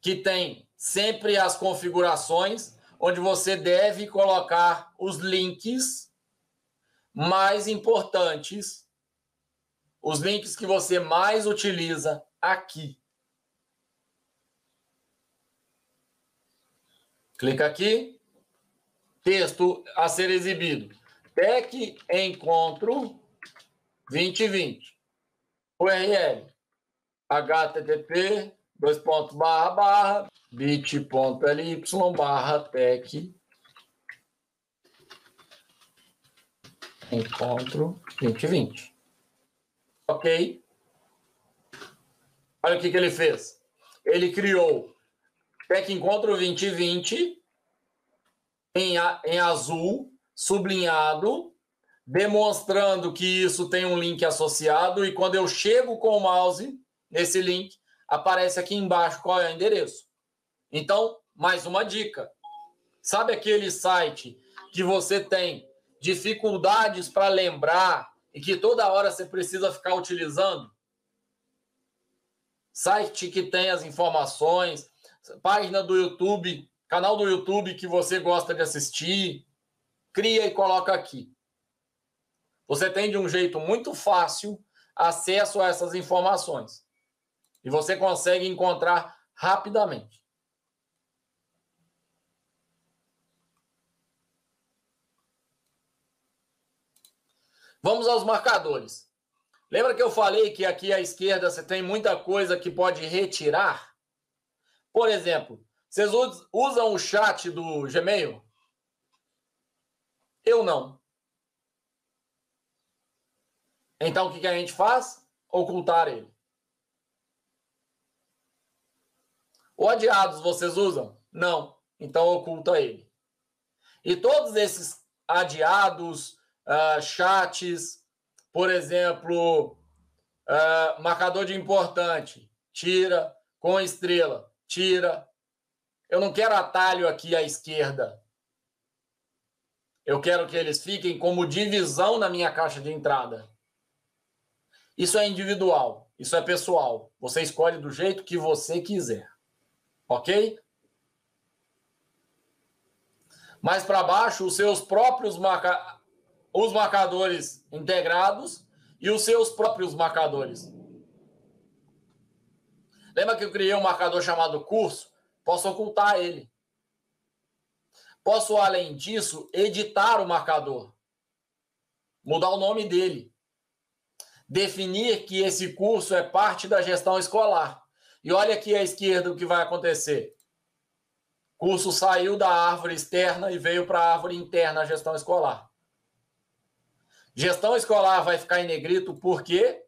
que 0.00 0.16
tem 0.16 0.66
sempre 0.74 1.36
as 1.36 1.54
configurações 1.54 2.78
onde 2.98 3.20
você 3.20 3.56
deve 3.56 4.06
colocar 4.06 4.94
os 4.98 5.16
links 5.16 6.06
mais 7.16 7.66
importantes, 7.66 8.86
os 10.02 10.20
links 10.20 10.54
que 10.54 10.66
você 10.66 11.00
mais 11.00 11.46
utiliza 11.46 12.22
aqui. 12.42 13.00
Clica 17.38 17.64
aqui, 17.64 18.20
texto 19.22 19.82
a 19.96 20.08
ser 20.08 20.28
exibido. 20.28 20.94
Tec 21.34 21.96
Encontro 22.10 23.18
2020. 24.10 24.94
URL 25.78 26.46
http 27.28 28.54
dois 28.78 28.98
pontos, 28.98 29.34
barra, 29.34 29.70
barra, 29.70 30.28
bit.ly, 30.52 31.82
barra, 32.14 32.60
tech, 32.60 33.34
encontro 37.12 38.00
2020. 38.20 38.94
Ok? 40.08 40.62
Olha 42.62 42.76
o 42.76 42.80
que, 42.80 42.90
que 42.90 42.96
ele 42.96 43.10
fez. 43.10 43.60
Ele 44.04 44.32
criou 44.32 44.94
Tech 45.68 45.92
Encontro 45.92 46.36
2020 46.36 47.42
em, 48.74 48.94
em 49.24 49.38
azul, 49.38 50.12
sublinhado, 50.34 51.52
demonstrando 52.06 53.12
que 53.12 53.42
isso 53.44 53.68
tem 53.68 53.84
um 53.84 53.98
link 53.98 54.24
associado. 54.24 55.04
E 55.04 55.12
quando 55.12 55.34
eu 55.34 55.48
chego 55.48 55.98
com 55.98 56.16
o 56.16 56.20
mouse 56.20 56.78
nesse 57.10 57.40
link, 57.40 57.76
aparece 58.08 58.60
aqui 58.60 58.74
embaixo 58.74 59.22
qual 59.22 59.40
é 59.40 59.50
o 59.50 59.54
endereço. 59.54 60.06
Então, 60.70 61.18
mais 61.34 61.66
uma 61.66 61.84
dica. 61.84 62.30
Sabe 63.02 63.32
aquele 63.32 63.70
site 63.70 64.38
que 64.72 64.82
você 64.82 65.20
tem 65.20 65.68
dificuldades 66.00 67.08
para 67.08 67.28
lembrar 67.28 68.12
e 68.32 68.40
que 68.40 68.56
toda 68.56 68.90
hora 68.92 69.10
você 69.10 69.24
precisa 69.26 69.72
ficar 69.72 69.94
utilizando? 69.94 70.70
Site 72.72 73.28
que 73.28 73.44
tem 73.44 73.70
as 73.70 73.82
informações, 73.82 74.90
página 75.42 75.82
do 75.82 75.96
YouTube, 75.96 76.70
canal 76.88 77.16
do 77.16 77.28
YouTube 77.28 77.74
que 77.74 77.86
você 77.86 78.18
gosta 78.18 78.54
de 78.54 78.62
assistir, 78.62 79.46
cria 80.12 80.46
e 80.46 80.50
coloca 80.50 80.92
aqui. 80.92 81.32
Você 82.68 82.90
tem 82.90 83.10
de 83.10 83.16
um 83.16 83.28
jeito 83.28 83.58
muito 83.60 83.94
fácil 83.94 84.62
acesso 84.94 85.60
a 85.60 85.68
essas 85.68 85.94
informações. 85.94 86.84
E 87.64 87.70
você 87.70 87.96
consegue 87.96 88.46
encontrar 88.46 89.16
rapidamente. 89.34 90.25
Vamos 97.86 98.08
aos 98.08 98.24
marcadores. 98.24 99.08
Lembra 99.70 99.94
que 99.94 100.02
eu 100.02 100.10
falei 100.10 100.52
que 100.52 100.66
aqui 100.66 100.92
à 100.92 101.00
esquerda 101.00 101.48
você 101.48 101.64
tem 101.64 101.84
muita 101.84 102.18
coisa 102.18 102.58
que 102.58 102.68
pode 102.68 103.06
retirar? 103.06 103.96
Por 104.92 105.08
exemplo, 105.08 105.64
vocês 105.88 106.10
usam 106.52 106.92
o 106.92 106.98
chat 106.98 107.48
do 107.48 107.82
Gmail? 107.82 108.44
Eu 110.44 110.64
não. 110.64 111.00
Então 114.00 114.26
o 114.26 114.32
que 114.32 114.44
a 114.48 114.58
gente 114.58 114.72
faz? 114.72 115.24
Ocultar 115.48 116.08
ele. 116.08 116.28
O 119.76 119.88
adiados 119.88 120.40
vocês 120.40 120.76
usam? 120.76 121.22
Não. 121.30 121.80
Então 122.00 122.26
oculta 122.26 122.80
ele. 122.80 123.08
E 124.04 124.16
todos 124.16 124.56
esses 124.56 125.06
adiados, 125.28 126.36
uh, 126.66 127.00
chats, 127.00 128.04
por 128.52 128.70
exemplo, 128.70 129.76
uh, 130.48 131.02
marcador 131.02 131.44
de 131.44 131.54
importante, 131.54 132.50
tira, 132.72 133.34
com 133.58 133.80
estrela, 133.80 134.52
tira. 134.66 135.28
Eu 136.08 136.20
não 136.20 136.32
quero 136.32 136.54
atalho 136.54 137.08
aqui 137.08 137.34
à 137.34 137.42
esquerda. 137.42 138.22
Eu 140.04 140.20
quero 140.20 140.46
que 140.46 140.56
eles 140.56 140.82
fiquem 140.82 141.18
como 141.18 141.46
divisão 141.46 142.18
na 142.18 142.28
minha 142.28 142.52
caixa 142.52 142.80
de 142.80 142.92
entrada. 142.92 143.48
Isso 144.96 145.18
é 145.18 145.26
individual, 145.26 146.10
isso 146.18 146.36
é 146.36 146.40
pessoal. 146.40 147.12
Você 147.20 147.42
escolhe 147.42 147.78
do 147.78 147.90
jeito 147.90 148.24
que 148.24 148.38
você 148.38 148.80
quiser. 148.80 149.28
Ok? 150.08 150.58
Mais 153.60 153.82
para 153.82 154.04
baixo, 154.04 154.46
os 154.46 154.54
seus 154.54 154.80
próprios 154.80 155.36
marca... 155.36 155.95
os 156.58 156.72
marcadores 156.72 157.66
integrados 157.70 158.66
e 158.98 159.10
os 159.10 159.20
seus 159.22 159.50
próprios 159.50 159.94
marcadores. 159.94 160.72
Lembra 163.14 163.36
que 163.36 163.44
eu 163.44 163.52
criei 163.52 163.74
um 163.74 163.82
marcador 163.82 164.22
chamado 164.22 164.64
curso? 164.64 165.10
Posso 165.44 165.68
ocultar 165.68 166.18
ele. 166.18 166.50
Posso, 168.24 168.56
além 168.56 168.96
disso, 168.96 169.50
editar 169.52 170.18
o 170.18 170.26
marcador. 170.26 170.94
Mudar 172.24 172.48
o 172.48 172.56
nome 172.56 172.88
dele. 172.88 173.30
Definir 174.48 175.26
que 175.26 175.42
esse 175.42 175.74
curso 175.74 176.14
é 176.14 176.22
parte 176.22 176.66
da 176.66 176.80
gestão 176.80 177.18
escolar. 177.18 177.84
E 178.24 178.32
olha 178.32 178.54
aqui 178.54 178.74
à 178.74 178.82
esquerda 178.82 179.30
o 179.30 179.36
que 179.36 179.44
vai 179.44 179.60
acontecer. 179.62 180.34
Curso 181.58 181.92
saiu 181.92 182.34
da 182.34 182.48
árvore 182.48 182.94
externa 182.94 183.52
e 183.52 183.58
veio 183.58 183.86
para 183.86 184.00
a 184.00 184.14
árvore 184.14 184.34
interna, 184.34 184.80
a 184.80 184.86
gestão 184.86 185.14
escolar. 185.14 185.70
Gestão 187.38 187.76
escolar 187.76 188.22
vai 188.22 188.38
ficar 188.38 188.60
em 188.60 188.66
negrito 188.66 189.14
por 189.14 189.42
quê? 189.42 189.84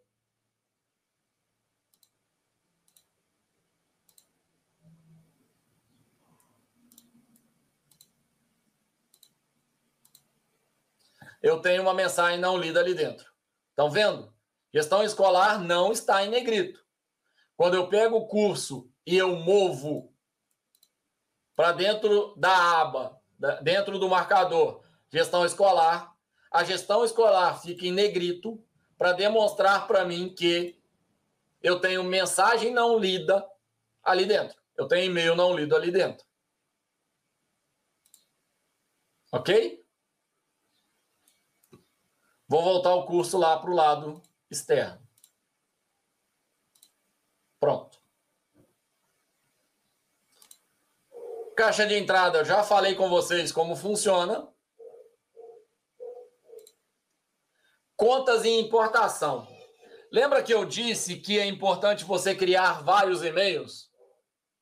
Eu 11.40 11.62
tenho 11.62 11.80
uma 11.80 11.94
mensagem 11.94 12.38
não 12.38 12.58
lida 12.58 12.80
ali 12.80 12.92
dentro. 12.92 13.32
Estão 13.70 13.90
vendo? 13.90 14.30
Gestão 14.74 15.02
escolar 15.02 15.58
não 15.58 15.90
está 15.90 16.22
em 16.22 16.28
negrito. 16.28 16.84
Quando 17.56 17.76
eu 17.76 17.88
pego 17.88 18.16
o 18.16 18.28
curso 18.28 18.92
e 19.06 19.16
eu 19.16 19.34
movo 19.36 20.12
para 21.56 21.72
dentro 21.72 22.34
da 22.36 22.80
aba, 22.82 23.18
dentro 23.62 23.98
do 23.98 24.06
marcador, 24.06 24.84
gestão 25.10 25.46
escolar, 25.46 26.14
a 26.50 26.64
gestão 26.64 27.04
escolar 27.04 27.60
fica 27.60 27.86
em 27.86 27.92
negrito 27.92 28.62
para 28.96 29.12
demonstrar 29.12 29.86
para 29.86 30.04
mim 30.04 30.34
que 30.34 30.80
eu 31.62 31.80
tenho 31.80 32.02
mensagem 32.04 32.72
não 32.72 32.98
lida 32.98 33.46
ali 34.02 34.26
dentro. 34.26 34.60
Eu 34.76 34.86
tenho 34.86 35.10
e-mail 35.10 35.34
não 35.34 35.54
lido 35.54 35.74
ali 35.74 35.90
dentro. 35.90 36.26
Ok? 39.32 39.84
Vou 42.46 42.62
voltar 42.62 42.94
o 42.94 43.04
curso 43.04 43.36
lá 43.36 43.58
para 43.58 43.70
o 43.70 43.74
lado 43.74 44.22
externo. 44.50 45.06
Pronto. 47.60 47.98
Caixa 51.56 51.86
de 51.86 51.94
entrada, 51.96 52.44
já 52.44 52.62
falei 52.62 52.94
com 52.94 53.10
vocês 53.10 53.50
como 53.52 53.76
funciona. 53.76 54.48
Contas 57.98 58.44
em 58.44 58.60
importação. 58.60 59.48
Lembra 60.12 60.40
que 60.40 60.54
eu 60.54 60.64
disse 60.64 61.16
que 61.16 61.36
é 61.36 61.44
importante 61.44 62.04
você 62.04 62.32
criar 62.32 62.84
vários 62.84 63.24
e-mails? 63.24 63.90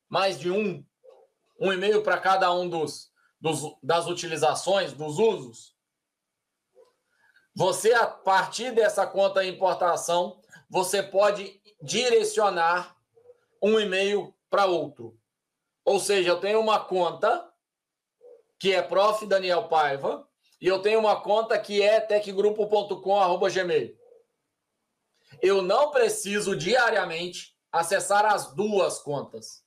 Mais 0.09 0.41
de 0.41 0.51
um? 0.51 0.83
Um 1.61 1.71
e-mail 1.71 2.03
para 2.03 2.19
cada 2.19 2.51
um 2.51 2.67
dos, 2.67 3.13
dos, 3.39 3.77
das 3.83 4.07
utilizações, 4.07 4.95
dos 4.95 5.19
usos? 5.19 5.77
Você, 7.55 7.93
a 7.93 8.07
partir 8.07 8.75
dessa 8.75 9.07
conta 9.07 9.45
em 9.45 9.51
importação, 9.51 10.41
você 10.71 11.03
pode 11.03 11.61
direcionar 11.83 12.97
um 13.63 13.79
e-mail 13.79 14.35
para 14.49 14.65
outro. 14.65 15.21
Ou 15.85 16.01
seja, 16.01 16.31
eu 16.31 16.41
tenho 16.41 16.59
uma 16.59 16.81
conta 16.81 17.53
que 18.59 18.73
é 18.73 18.81
prof. 18.81 19.27
Daniel 19.27 19.69
Paiva, 19.69 20.26
e 20.61 20.67
eu 20.67 20.81
tenho 20.81 21.01
uma 21.01 21.21
conta 21.21 21.59
que 21.59 21.83
é 21.83 22.01
techgrupo.com@gmail. 22.01 23.97
Eu 25.43 25.63
não 25.63 25.91
preciso 25.91 26.57
diariamente 26.57 27.57
acessar 27.71 28.25
as 28.25 28.55
duas 28.55 28.99
contas. 28.99 29.65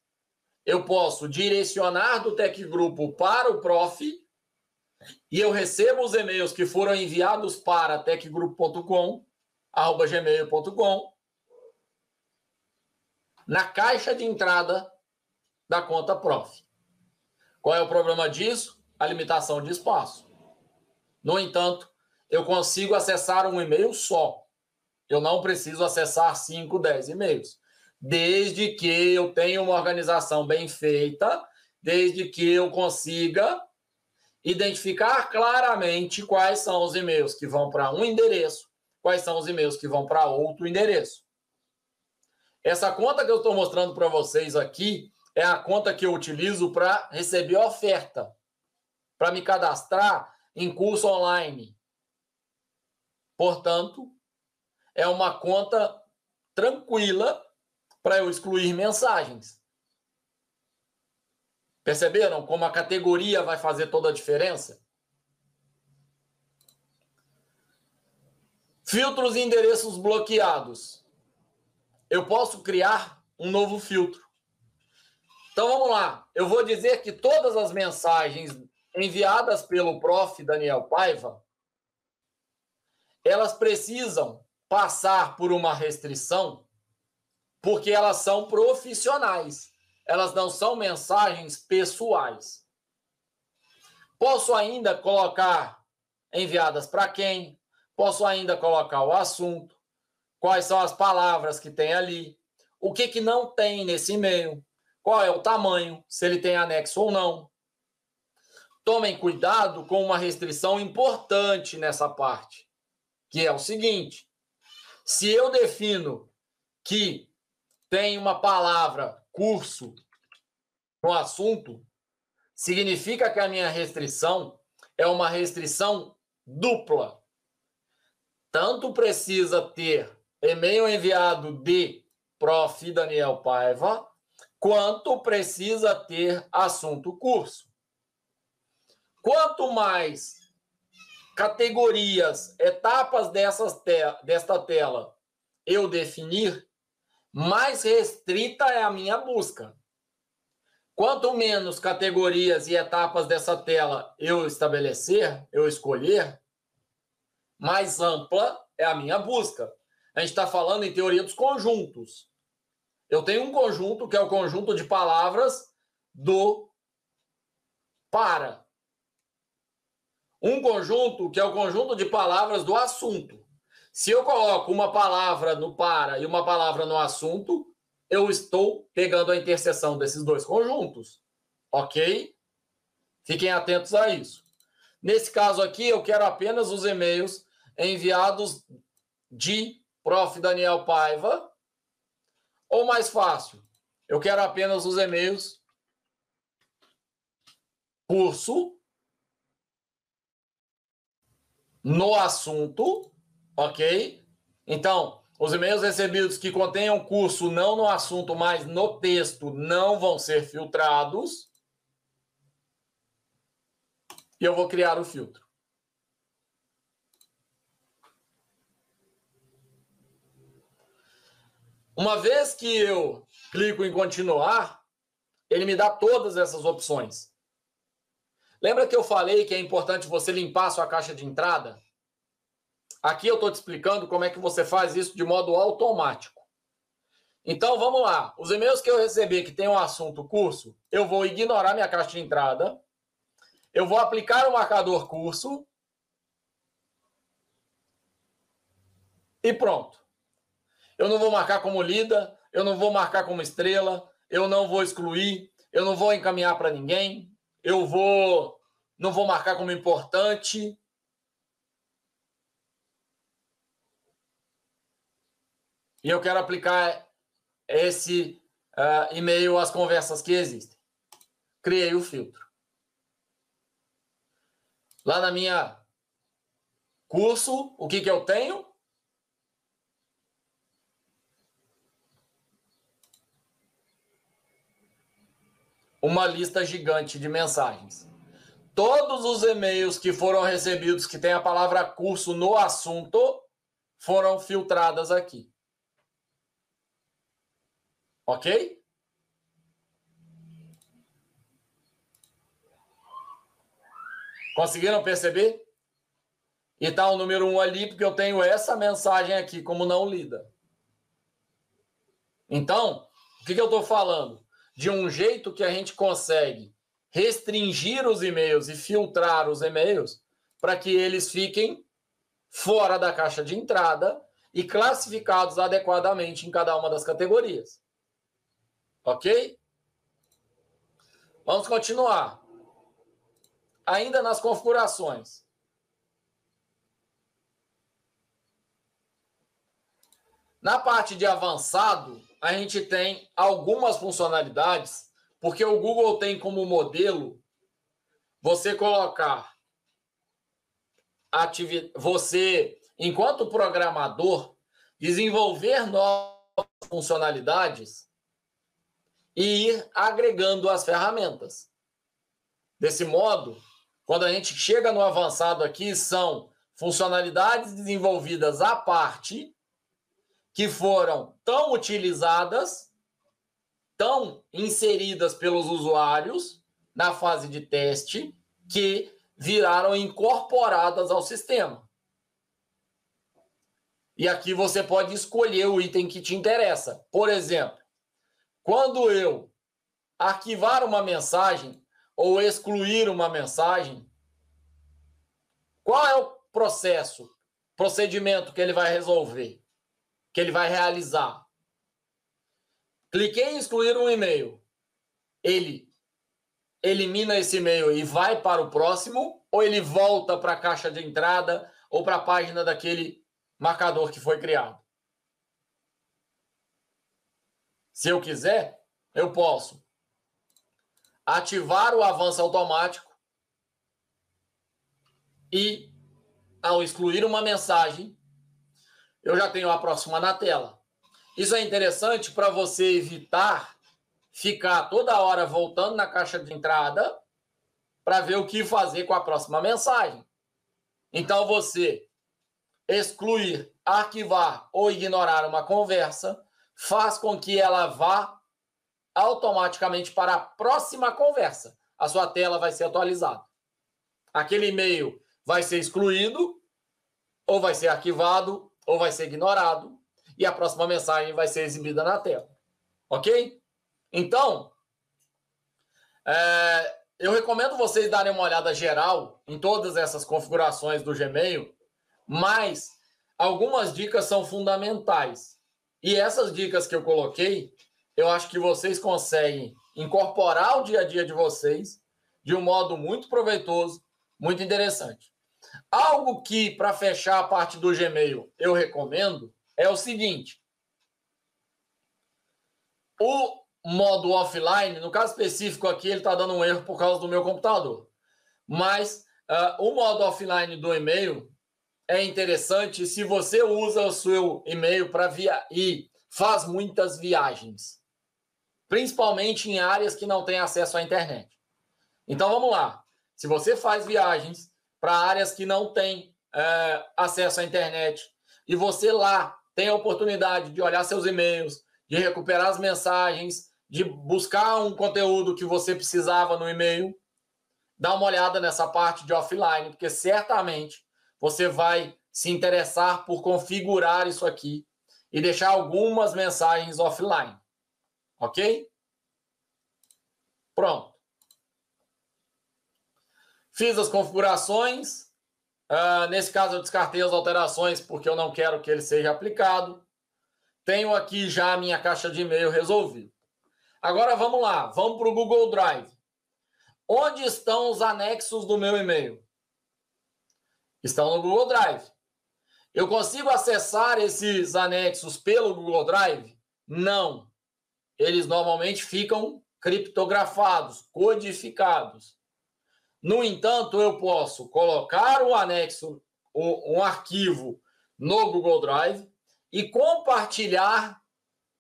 Eu 0.65 0.86
posso 0.86 1.28
direcionar 1.28 2.19
do 2.19 2.36
TecGrupo 2.36 3.13
para 3.13 3.52
o 3.52 3.60
Prof 3.60 4.04
e 5.32 5.39
eu 5.39 5.52
recebo 5.52 6.04
os 6.04 6.13
e-mails 6.13 6.52
que 6.52 6.65
foram 6.65 6.93
enviados 6.93 7.56
para 7.56 7.99
techgrupo.com 7.99 9.25
gmail.com 10.08 11.13
na 13.47 13.63
caixa 13.67 14.13
de 14.13 14.23
entrada 14.23 14.91
da 15.67 15.82
conta 15.82 16.15
Prof. 16.15 16.63
Qual 17.62 17.75
é 17.75 17.82
o 17.82 17.89
problema 17.89 18.30
disso? 18.30 18.80
A 18.99 19.08
limitação 19.08 19.62
de 19.62 19.71
espaço. 19.71 20.28
No 21.23 21.39
entanto, 21.39 21.89
eu 22.29 22.45
consigo 22.45 22.95
acessar 22.95 23.47
um 23.47 23.62
e-mail 23.62 23.93
só. 23.93 24.43
Eu 25.10 25.19
não 25.19 25.41
preciso 25.41 25.84
acessar 25.84 26.36
5, 26.36 26.79
10 26.79 27.10
e-mails. 27.10 27.58
Desde 27.99 28.69
que 28.75 29.13
eu 29.13 29.34
tenha 29.34 29.62
uma 29.62 29.73
organização 29.73 30.45
bem 30.45 30.67
feita, 30.67 31.45
desde 31.82 32.29
que 32.29 32.53
eu 32.53 32.69
consiga 32.69 33.62
identificar 34.43 35.29
claramente 35.29 36.25
quais 36.25 36.60
são 36.60 36.84
os 36.84 36.95
e-mails 36.95 37.34
que 37.34 37.47
vão 37.47 37.69
para 37.69 37.91
um 37.93 38.05
endereço, 38.05 38.69
quais 39.01 39.21
são 39.21 39.38
os 39.38 39.47
e-mails 39.47 39.75
que 39.75 39.88
vão 39.88 40.05
para 40.05 40.27
outro 40.27 40.67
endereço. 40.67 41.23
Essa 42.63 42.91
conta 42.91 43.25
que 43.25 43.32
eu 43.32 43.38
estou 43.38 43.53
mostrando 43.53 43.93
para 43.93 44.08
vocês 44.08 44.55
aqui 44.55 45.12
é 45.36 45.43
a 45.43 45.58
conta 45.58 45.93
que 45.93 46.05
eu 46.05 46.13
utilizo 46.13 46.71
para 46.71 47.08
receber 47.12 47.58
oferta, 47.58 48.32
para 49.17 49.32
me 49.32 49.41
cadastrar 49.41 50.34
em 50.55 50.73
curso 50.73 51.07
online. 51.07 51.77
Portanto, 53.38 54.12
é 54.93 55.07
uma 55.07 55.39
conta 55.39 56.01
tranquila 56.53 57.41
para 58.03 58.17
eu 58.17 58.29
excluir 58.29 58.73
mensagens. 58.73 59.62
Perceberam 61.83 62.45
como 62.45 62.65
a 62.65 62.71
categoria 62.71 63.41
vai 63.41 63.57
fazer 63.57 63.88
toda 63.88 64.09
a 64.09 64.13
diferença? 64.13 64.83
Filtros 68.83 69.35
e 69.35 69.39
endereços 69.39 69.97
bloqueados. 69.97 71.05
Eu 72.09 72.27
posso 72.27 72.62
criar 72.63 73.23
um 73.38 73.51
novo 73.51 73.79
filtro. 73.79 74.27
Então 75.51 75.67
vamos 75.67 75.91
lá. 75.91 76.27
Eu 76.33 76.47
vou 76.47 76.63
dizer 76.63 77.01
que 77.01 77.12
todas 77.12 77.55
as 77.55 77.71
mensagens 77.71 78.57
enviadas 78.95 79.62
pelo 79.63 79.99
prof. 79.99 80.43
Daniel 80.43 80.84
Paiva, 80.84 81.43
elas 83.23 83.54
precisam 83.54 84.43
passar 84.67 85.36
por 85.36 85.52
uma 85.52 85.73
restrição 85.73 86.65
porque 87.62 87.91
elas 87.91 88.17
são 88.17 88.47
profissionais. 88.47 89.71
Elas 90.08 90.34
não 90.34 90.49
são 90.49 90.75
mensagens 90.75 91.58
pessoais. 91.58 92.65
Posso 94.17 94.54
ainda 94.54 94.97
colocar 94.97 95.84
enviadas 96.34 96.87
para 96.87 97.08
quem? 97.08 97.60
Posso 97.96 98.25
ainda 98.25 98.58
colocar 98.58 99.04
o 99.04 99.12
assunto, 99.12 99.75
quais 100.40 100.65
são 100.65 100.79
as 100.79 100.94
palavras 100.94 101.60
que 101.60 101.69
tem 101.69 101.94
ali, 101.94 102.40
o 102.79 102.94
que, 102.94 103.08
que 103.08 103.21
não 103.21 103.48
tem 103.48 103.85
nesse 103.85 104.13
e-mail, 104.13 104.63
qual 105.04 105.23
é 105.23 105.29
o 105.29 105.42
tamanho, 105.42 106.04
se 106.08 106.25
ele 106.25 106.40
tem 106.40 106.56
anexo 106.56 107.02
ou 107.02 107.12
não. 107.12 107.48
Tomem 108.90 109.19
cuidado 109.19 109.85
com 109.85 110.04
uma 110.04 110.17
restrição 110.17 110.79
importante 110.79 111.77
nessa 111.77 112.10
parte, 112.10 112.67
que 113.29 113.46
é 113.46 113.52
o 113.52 113.60
seguinte: 113.60 114.27
se 115.06 115.29
eu 115.29 115.52
defino 115.52 116.27
que 116.83 117.29
tem 117.87 118.17
uma 118.17 118.42
palavra 118.42 119.23
curso 119.31 119.94
no 121.04 121.13
assunto, 121.13 121.85
significa 122.56 123.29
que 123.29 123.40
a 123.40 123.48
minha 123.48 123.69
restrição 123.69 124.60
é 124.98 125.06
uma 125.06 125.29
restrição 125.29 126.17
dupla. 126.44 127.21
Tanto 128.52 128.92
precisa 128.92 129.62
ter 129.69 130.12
e-mail 130.42 130.90
enviado 130.90 131.62
de 131.62 132.04
prof. 132.40 132.92
Daniel 132.92 133.37
Paiva, 133.37 134.10
quanto 134.60 135.19
precisa 135.19 135.94
ter 135.94 136.44
assunto 136.52 137.15
curso. 137.15 137.68
Quanto 139.21 139.71
mais 139.71 140.39
categorias, 141.35 142.55
etapas 142.59 143.29
dessas 143.31 143.81
te 143.81 143.93
desta 144.23 144.59
tela 144.59 145.15
eu 145.65 145.87
definir, 145.87 146.67
mais 147.31 147.83
restrita 147.83 148.65
é 148.65 148.81
a 148.81 148.91
minha 148.91 149.17
busca. 149.17 149.77
Quanto 150.95 151.33
menos 151.33 151.79
categorias 151.79 152.67
e 152.67 152.75
etapas 152.75 153.25
dessa 153.25 153.55
tela 153.55 154.13
eu 154.19 154.45
estabelecer, 154.45 155.47
eu 155.51 155.67
escolher, 155.67 156.41
mais 157.57 157.99
ampla 158.01 158.59
é 158.77 158.83
a 158.83 158.95
minha 158.95 159.19
busca. 159.19 159.71
A 160.15 160.21
gente 160.21 160.29
está 160.29 160.47
falando 160.47 160.83
em 160.83 160.93
teoria 160.93 161.23
dos 161.23 161.33
conjuntos. 161.33 162.29
Eu 163.09 163.23
tenho 163.23 163.43
um 163.43 163.51
conjunto 163.51 164.07
que 164.07 164.17
é 164.17 164.19
o 164.19 164.27
conjunto 164.27 164.75
de 164.75 164.83
palavras 164.83 165.73
do 166.13 166.69
para. 168.11 168.65
Um 170.42 170.62
conjunto 170.62 171.29
que 171.29 171.40
é 171.40 171.44
o 171.44 171.54
conjunto 171.54 171.96
de 171.96 172.06
palavras 172.06 172.63
do 172.63 172.75
assunto. 172.75 173.46
Se 173.92 174.12
eu 174.12 174.23
coloco 174.23 174.71
uma 174.71 174.92
palavra 174.92 175.56
no 175.56 175.75
para 175.75 176.19
e 176.19 176.25
uma 176.25 176.46
palavra 176.46 176.85
no 176.85 176.98
assunto, 176.98 177.75
eu 178.10 178.29
estou 178.29 178.90
pegando 178.94 179.31
a 179.31 179.35
interseção 179.35 179.98
desses 179.98 180.23
dois 180.23 180.46
conjuntos. 180.46 181.21
Ok? 181.71 182.35
Fiquem 183.23 183.52
atentos 183.52 183.94
a 183.94 184.10
isso. 184.10 184.44
Nesse 185.02 185.31
caso 185.31 185.62
aqui, 185.62 185.87
eu 185.87 186.02
quero 186.02 186.25
apenas 186.25 186.71
os 186.71 186.85
e-mails 186.85 187.46
enviados 187.77 188.65
de 189.29 189.81
Prof. 190.04 190.40
Daniel 190.40 190.85
Paiva. 190.85 191.52
Ou 192.69 192.85
mais 192.85 193.10
fácil, 193.10 193.63
eu 194.08 194.19
quero 194.19 194.42
apenas 194.42 194.85
os 194.85 194.98
e-mails 194.98 195.60
curso 198.08 198.79
no 201.84 202.15
assunto, 202.15 203.12
ok? 203.56 204.25
Então, 204.65 205.21
os 205.40 205.54
e-mails 205.54 205.82
recebidos 205.82 206.38
que 206.38 206.52
contenham 206.52 207.04
curso 207.06 207.50
não 207.50 207.75
no 207.75 207.88
assunto, 207.88 208.36
mas 208.36 208.65
no 208.65 209.00
texto, 209.00 209.52
não 209.52 210.00
vão 210.00 210.19
ser 210.19 210.44
filtrados. 210.44 211.50
E 214.40 214.46
eu 214.46 214.56
vou 214.56 214.67
criar 214.67 215.00
o 215.00 215.06
filtro. 215.06 215.48
Uma 221.96 222.17
vez 222.21 222.54
que 222.54 222.77
eu 222.77 223.27
clico 223.52 223.84
em 223.84 223.92
continuar, 223.92 224.82
ele 225.50 225.65
me 225.65 225.75
dá 225.75 225.90
todas 225.90 226.38
essas 226.38 226.63
opções. 226.63 227.29
Lembra 228.62 228.85
que 228.87 228.95
eu 228.95 229.03
falei 229.03 229.45
que 229.45 229.55
é 229.55 229.60
importante 229.60 230.07
você 230.07 230.31
limpar 230.31 230.67
a 230.67 230.71
sua 230.71 230.87
caixa 230.87 231.15
de 231.15 231.25
entrada? 231.25 231.81
Aqui 233.01 233.27
eu 233.27 233.35
estou 233.35 233.49
te 233.49 233.55
explicando 233.55 234.07
como 234.07 234.25
é 234.25 234.29
que 234.29 234.39
você 234.39 234.65
faz 234.65 234.95
isso 234.95 235.15
de 235.15 235.23
modo 235.23 235.55
automático. 235.55 236.41
Então 237.45 237.79
vamos 237.79 238.01
lá. 238.01 238.35
Os 238.37 238.51
e-mails 238.51 238.81
que 238.81 238.91
eu 238.91 238.97
receber 238.97 239.43
que 239.43 239.53
tem 239.53 239.67
um 239.67 239.77
assunto 239.77 240.27
curso, 240.27 240.75
eu 240.91 241.07
vou 241.07 241.25
ignorar 241.25 241.73
minha 241.73 241.87
caixa 241.87 242.12
de 242.12 242.19
entrada. 242.19 242.79
Eu 243.73 243.87
vou 243.87 243.97
aplicar 243.97 244.47
o 244.49 244.53
marcador 244.53 245.07
curso. 245.07 245.65
E 249.41 249.53
pronto. 249.53 249.97
Eu 250.97 251.07
não 251.07 251.17
vou 251.17 251.31
marcar 251.31 251.62
como 251.62 251.81
lida, 251.81 252.37
eu 252.51 252.65
não 252.65 252.77
vou 252.77 252.91
marcar 252.91 253.23
como 253.23 253.41
estrela, 253.41 254.12
eu 254.29 254.49
não 254.49 254.67
vou 254.67 254.83
excluir, 254.83 255.49
eu 255.71 255.85
não 255.85 255.95
vou 255.95 256.13
encaminhar 256.13 256.57
para 256.57 256.71
ninguém, 256.71 257.31
eu 257.63 257.85
vou 257.85 258.60
não 258.99 259.13
vou 259.13 259.25
marcar 259.25 259.55
como 259.55 259.71
importante, 259.71 260.77
e 266.03 266.10
eu 266.10 266.19
quero 266.21 266.37
aplicar 266.37 267.07
esse 267.65 268.43
uh, 268.77 269.15
e-mail 269.15 269.57
às 269.57 269.71
conversas 269.71 270.21
que 270.21 270.33
existem. 270.33 270.77
Criei 271.62 271.95
o 271.95 272.01
filtro. 272.01 272.45
Lá 275.05 275.21
na 275.21 275.31
minha 275.31 275.79
curso, 277.07 277.73
o 277.77 277.87
que, 277.87 278.01
que 278.01 278.10
eu 278.10 278.25
tenho? 278.25 278.68
Uma 286.02 286.25
lista 286.25 286.65
gigante 286.65 287.19
de 287.19 287.27
mensagens. 287.27 288.10
Todos 288.73 289.25
os 289.25 289.43
e-mails 289.43 289.97
que 289.97 290.13
foram 290.13 290.41
recebidos 290.41 291.06
que 291.06 291.19
tem 291.19 291.33
a 291.33 291.41
palavra 291.41 291.83
curso 291.83 292.33
no 292.33 292.56
assunto 292.56 293.43
foram 293.97 294.39
filtradas 294.39 295.12
aqui. 295.12 295.52
Ok? 298.25 298.79
Conseguiram 304.56 305.04
perceber? 305.04 305.65
E 306.79 306.85
está 306.85 307.10
o 307.10 307.17
número 307.17 307.45
1 307.47 307.54
um 307.54 307.60
ali, 307.60 307.87
porque 307.87 308.04
eu 308.04 308.15
tenho 308.15 308.41
essa 308.41 308.75
mensagem 308.75 309.35
aqui 309.35 309.62
como 309.62 309.85
não 309.85 310.06
lida. 310.06 310.50
Então, 312.50 313.08
o 313.41 313.45
que, 313.45 313.54
que 313.54 313.62
eu 313.62 313.65
estou 313.65 313.83
falando? 313.83 314.45
De 314.80 314.90
um 314.90 315.10
jeito 315.10 315.52
que 315.52 315.62
a 315.62 315.69
gente 315.69 315.94
consegue 315.94 316.73
restringir 317.10 318.08
os 318.08 318.23
e-mails 318.23 318.69
e 318.69 318.75
filtrar 318.77 319.50
os 319.50 319.62
e-mails 319.62 320.23
para 320.62 320.77
que 320.77 320.90
eles 320.90 321.30
fiquem 321.30 321.86
fora 322.50 322.98
da 322.98 323.12
caixa 323.12 323.44
de 323.44 323.58
entrada 323.58 324.23
e 324.54 324.63
classificados 324.63 325.60
adequadamente 325.60 326.48
em 326.48 326.50
cada 326.50 326.77
uma 326.77 326.90
das 326.90 327.04
categorias. 327.04 327.82
Ok? 329.04 329.60
Vamos 331.46 331.67
continuar. 331.67 332.42
Ainda 333.86 334.21
nas 334.21 334.40
configurações. 334.40 335.44
Na 340.62 340.77
parte 340.77 341.15
de 341.15 341.25
avançado, 341.25 342.21
a 342.41 342.53
gente 342.53 342.81
tem 342.81 343.29
algumas 343.35 343.97
funcionalidades, 343.97 345.10
porque 345.39 345.63
o 345.63 345.79
Google 345.79 346.17
tem 346.17 346.37
como 346.37 346.65
modelo 346.65 347.41
você 348.41 348.75
colocar 348.75 349.53
você, 351.95 352.77
enquanto 352.97 353.47
programador, 353.47 354.55
desenvolver 354.99 355.85
novas 355.85 356.35
funcionalidades 356.85 358.10
e 359.35 359.69
ir 359.69 359.89
agregando 359.93 360.69
as 360.69 360.83
ferramentas. 360.83 361.69
Desse 362.79 363.05
modo, 363.05 363.62
quando 364.05 364.25
a 364.25 364.33
gente 364.33 364.55
chega 364.55 364.91
no 364.91 365.01
avançado 365.01 365.63
aqui, 365.63 365.95
são 365.95 366.51
funcionalidades 366.75 367.73
desenvolvidas 367.73 368.60
à 368.62 368.75
parte 368.75 369.55
que 370.60 370.67
foram 370.67 371.39
tão 371.45 371.71
utilizadas, 371.71 372.91
tão 373.95 374.43
inseridas 374.51 375.33
pelos 375.33 375.67
usuários 375.67 376.62
na 376.93 377.13
fase 377.13 377.47
de 377.47 377.62
teste, 377.62 378.37
que 378.69 379.10
viraram 379.37 379.95
incorporadas 379.95 381.12
ao 381.12 381.21
sistema. 381.21 381.89
E 384.17 384.27
aqui 384.27 384.53
você 384.53 384.83
pode 384.83 385.13
escolher 385.13 385.67
o 385.67 385.79
item 385.79 386.10
que 386.10 386.21
te 386.21 386.35
interessa. 386.35 387.07
Por 387.10 387.29
exemplo, 387.29 387.79
quando 388.62 389.10
eu 389.10 389.49
arquivar 390.17 390.83
uma 390.83 391.01
mensagem 391.01 391.81
ou 392.17 392.41
excluir 392.41 393.07
uma 393.07 393.29
mensagem, 393.29 394.05
qual 395.85 396.05
é 396.05 396.15
o 396.17 396.31
processo, 396.51 397.33
procedimento 397.77 398.51
que 398.51 398.60
ele 398.60 398.73
vai 398.73 398.91
resolver, 398.91 399.63
que 400.34 400.42
ele 400.42 400.52
vai 400.52 400.69
realizar? 400.69 401.46
Cliquei 403.12 403.52
em 403.52 403.58
excluir 403.58 403.98
um 403.98 404.10
e-mail. 404.10 404.63
Ele 405.44 405.92
elimina 406.84 407.38
esse 407.38 407.58
e-mail 407.58 407.92
e 407.92 408.04
vai 408.04 408.42
para 408.42 408.62
o 408.62 408.69
próximo, 408.69 409.46
ou 409.52 409.63
ele 409.63 409.82
volta 409.82 410.38
para 410.38 410.54
a 410.54 410.60
caixa 410.60 410.92
de 410.92 411.04
entrada 411.04 411.71
ou 411.90 412.04
para 412.04 412.17
a 412.17 412.23
página 412.23 412.63
daquele 412.63 413.25
marcador 413.58 414.12
que 414.12 414.19
foi 414.19 414.40
criado? 414.40 414.80
Se 417.92 418.10
eu 418.10 418.21
quiser, 418.21 418.82
eu 419.13 419.34
posso 419.34 419.84
ativar 421.25 421.94
o 421.94 422.04
avanço 422.04 422.42
automático 422.42 423.13
e, 425.52 425.92
ao 426.62 426.82
excluir 426.82 427.25
uma 427.25 427.42
mensagem, 427.42 428.17
eu 429.23 429.37
já 429.37 429.49
tenho 429.49 429.69
a 429.69 429.77
próxima 429.77 430.19
na 430.19 430.33
tela. 430.33 430.79
Isso 431.37 431.55
é 431.55 431.61
interessante 431.61 432.31
para 432.31 432.49
você 432.49 432.97
evitar 432.97 433.75
ficar 434.31 434.83
toda 434.89 435.19
hora 435.19 435.45
voltando 435.45 435.95
na 435.95 436.07
caixa 436.07 436.39
de 436.39 436.53
entrada 436.53 437.17
para 438.03 438.21
ver 438.21 438.35
o 438.37 438.45
que 438.45 438.63
fazer 438.63 439.03
com 439.03 439.13
a 439.13 439.21
próxima 439.21 439.61
mensagem. 439.61 440.25
Então, 441.11 441.45
você 441.47 442.07
excluir, 442.87 443.71
arquivar 443.85 444.69
ou 444.71 444.91
ignorar 444.91 445.47
uma 445.47 445.63
conversa 445.63 446.41
faz 446.75 447.17
com 447.17 447.39
que 447.39 447.59
ela 447.59 447.87
vá 447.87 448.39
automaticamente 449.13 450.11
para 450.11 450.35
a 450.35 450.39
próxima 450.39 451.11
conversa. 451.11 451.77
A 451.97 452.07
sua 452.07 452.27
tela 452.27 452.57
vai 452.57 452.71
ser 452.71 452.85
atualizada. 452.85 453.43
Aquele 454.33 454.67
e-mail 454.67 455.21
vai 455.45 455.63
ser 455.63 455.79
excluído, 455.79 456.61
ou 457.45 457.59
vai 457.59 457.73
ser 457.73 457.87
arquivado, 457.87 458.68
ou 458.90 458.98
vai 458.98 459.12
ser 459.12 459.25
ignorado, 459.25 459.96
e 460.35 460.48
a 460.48 460.52
próxima 460.52 460.87
mensagem 460.87 461.31
vai 461.31 461.48
ser 461.48 461.62
exibida 461.62 462.04
na 462.04 462.17
tela. 462.17 462.50
Ok? 463.08 463.62
Então, 464.12 464.71
é, 466.25 466.96
eu 467.19 467.31
recomendo 467.31 467.77
vocês 467.77 468.10
darem 468.10 468.31
uma 468.31 468.42
olhada 468.42 468.73
geral 468.73 469.44
em 469.48 469.60
todas 469.60 469.96
essas 469.96 470.25
configurações 470.25 471.04
do 471.04 471.13
Gmail, 471.13 471.71
mas 472.25 472.98
algumas 473.37 473.94
dicas 473.94 474.25
são 474.25 474.44
fundamentais. 474.44 475.60
E 476.02 476.15
essas 476.15 476.52
dicas 476.52 476.87
que 476.87 476.96
eu 476.96 477.04
coloquei, 477.04 477.71
eu 478.17 478.27
acho 478.27 478.50
que 478.50 478.58
vocês 478.58 478.98
conseguem 478.98 479.75
incorporar 479.96 480.79
o 480.79 480.83
dia 480.83 481.02
a 481.02 481.08
dia 481.08 481.23
de 481.23 481.31
vocês 481.31 482.02
de 482.44 482.56
um 482.56 482.62
modo 482.62 482.98
muito 482.98 483.29
proveitoso, 483.29 484.02
muito 484.40 484.63
interessante. 484.63 485.31
Algo 485.91 486.41
que, 486.41 486.71
para 486.71 486.93
fechar 486.93 487.39
a 487.39 487.47
parte 487.47 487.77
do 487.77 487.95
Gmail, 487.95 488.51
eu 488.59 488.73
recomendo 488.73 489.53
é 489.77 489.89
o 489.89 489.95
seguinte: 489.95 490.61
o 493.19 493.63
modo 493.85 494.31
offline, 494.31 494.99
no 494.99 495.11
caso 495.11 495.31
específico 495.31 495.87
aqui, 495.87 496.09
ele 496.09 496.17
está 496.17 496.35
dando 496.35 496.53
um 496.53 496.63
erro 496.63 496.83
por 496.83 496.97
causa 496.97 497.19
do 497.19 497.27
meu 497.27 497.43
computador. 497.43 498.09
Mas 498.67 499.25
uh, 499.49 499.83
o 499.83 499.95
modo 499.95 500.23
offline 500.23 500.77
do 500.77 500.93
e-mail 500.93 501.51
é 502.07 502.23
interessante 502.23 503.05
se 503.05 503.23
você 503.23 503.63
usa 503.63 504.01
o 504.01 504.11
seu 504.11 504.63
e-mail 504.65 505.11
para 505.11 505.27
via 505.27 505.65
e 505.71 506.09
faz 506.29 506.67
muitas 506.67 507.19
viagens, 507.19 507.99
principalmente 508.87 509.69
em 509.69 509.79
áreas 509.79 510.15
que 510.15 510.25
não 510.25 510.43
têm 510.43 510.59
acesso 510.59 510.97
à 510.97 511.01
internet. 511.01 511.49
Então 512.27 512.49
vamos 512.49 512.71
lá. 512.71 513.03
Se 513.35 513.47
você 513.47 513.75
faz 513.75 514.05
viagens 514.05 514.68
para 515.00 515.13
áreas 515.13 515.54
que 515.54 515.65
não 515.65 515.93
têm 515.93 516.35
é, 516.54 517.06
acesso 517.15 517.60
à 517.60 517.63
internet 517.63 518.21
e 518.67 518.75
você 518.75 519.12
lá 519.12 519.58
tem 519.75 519.87
a 519.87 519.95
oportunidade 519.95 520.71
de 520.71 520.81
olhar 520.81 521.04
seus 521.04 521.25
e-mails, 521.25 521.83
de 522.08 522.17
recuperar 522.17 522.67
as 522.67 522.79
mensagens, 522.79 523.69
de 523.89 524.04
buscar 524.04 524.77
um 524.77 524.95
conteúdo 524.95 525.56
que 525.56 525.65
você 525.65 525.95
precisava 525.95 526.58
no 526.58 526.69
e-mail, 526.69 527.15
dá 527.97 528.13
uma 528.13 528.25
olhada 528.25 528.60
nessa 528.60 528.87
parte 528.87 529.25
de 529.25 529.33
offline, 529.33 529.89
porque 529.89 530.10
certamente 530.10 531.04
você 531.39 531.67
vai 531.67 532.15
se 532.31 532.50
interessar 532.50 533.25
por 533.25 533.41
configurar 533.41 534.27
isso 534.27 534.45
aqui 534.45 534.85
e 535.31 535.41
deixar 535.41 535.69
algumas 535.69 536.33
mensagens 536.33 537.00
offline. 537.00 537.58
Ok? 538.39 538.87
Pronto. 540.75 541.18
Fiz 543.80 543.98
as 543.98 544.10
configurações. 544.10 545.32
Uh, 545.90 546.27
nesse 546.30 546.52
caso, 546.52 546.75
eu 546.75 546.82
descartei 546.82 547.21
as 547.21 547.32
alterações 547.32 548.02
porque 548.02 548.27
eu 548.27 548.36
não 548.36 548.52
quero 548.52 548.82
que 548.82 548.92
ele 548.92 549.02
seja 549.02 549.32
aplicado. 549.32 550.06
Tenho 550.84 551.15
aqui 551.15 551.50
já 551.50 551.71
a 551.71 551.77
minha 551.77 551.98
caixa 551.98 552.30
de 552.30 552.42
e-mail 552.42 552.69
resolvida. 552.69 553.32
Agora 554.02 554.36
vamos 554.36 554.62
lá, 554.62 554.88
vamos 554.88 555.17
para 555.17 555.30
o 555.30 555.34
Google 555.34 555.69
Drive. 555.69 556.12
Onde 557.08 557.42
estão 557.44 557.90
os 557.90 558.02
anexos 558.02 558.65
do 558.65 558.77
meu 558.77 558.98
e-mail? 558.98 559.42
Estão 561.02 561.38
no 561.38 561.42
Google 561.42 561.69
Drive. 561.69 562.04
Eu 562.94 563.08
consigo 563.08 563.50
acessar 563.50 564.19
esses 564.19 564.75
anexos 564.75 565.38
pelo 565.38 565.73
Google 565.73 566.04
Drive? 566.04 566.54
Não. 566.86 567.50
Eles 568.17 568.46
normalmente 568.46 569.06
ficam 569.06 569.63
criptografados, 569.80 571.08
codificados. 571.13 572.38
No 573.21 573.43
entanto, 573.43 574.01
eu 574.01 574.19
posso 574.19 574.69
colocar 574.69 575.43
o 575.43 575.53
anexo, 575.53 576.21
um 576.55 577.03
arquivo 577.03 577.81
no 578.17 578.51
Google 578.51 578.81
Drive 578.81 579.29
e 579.71 579.89
compartilhar 579.89 581.21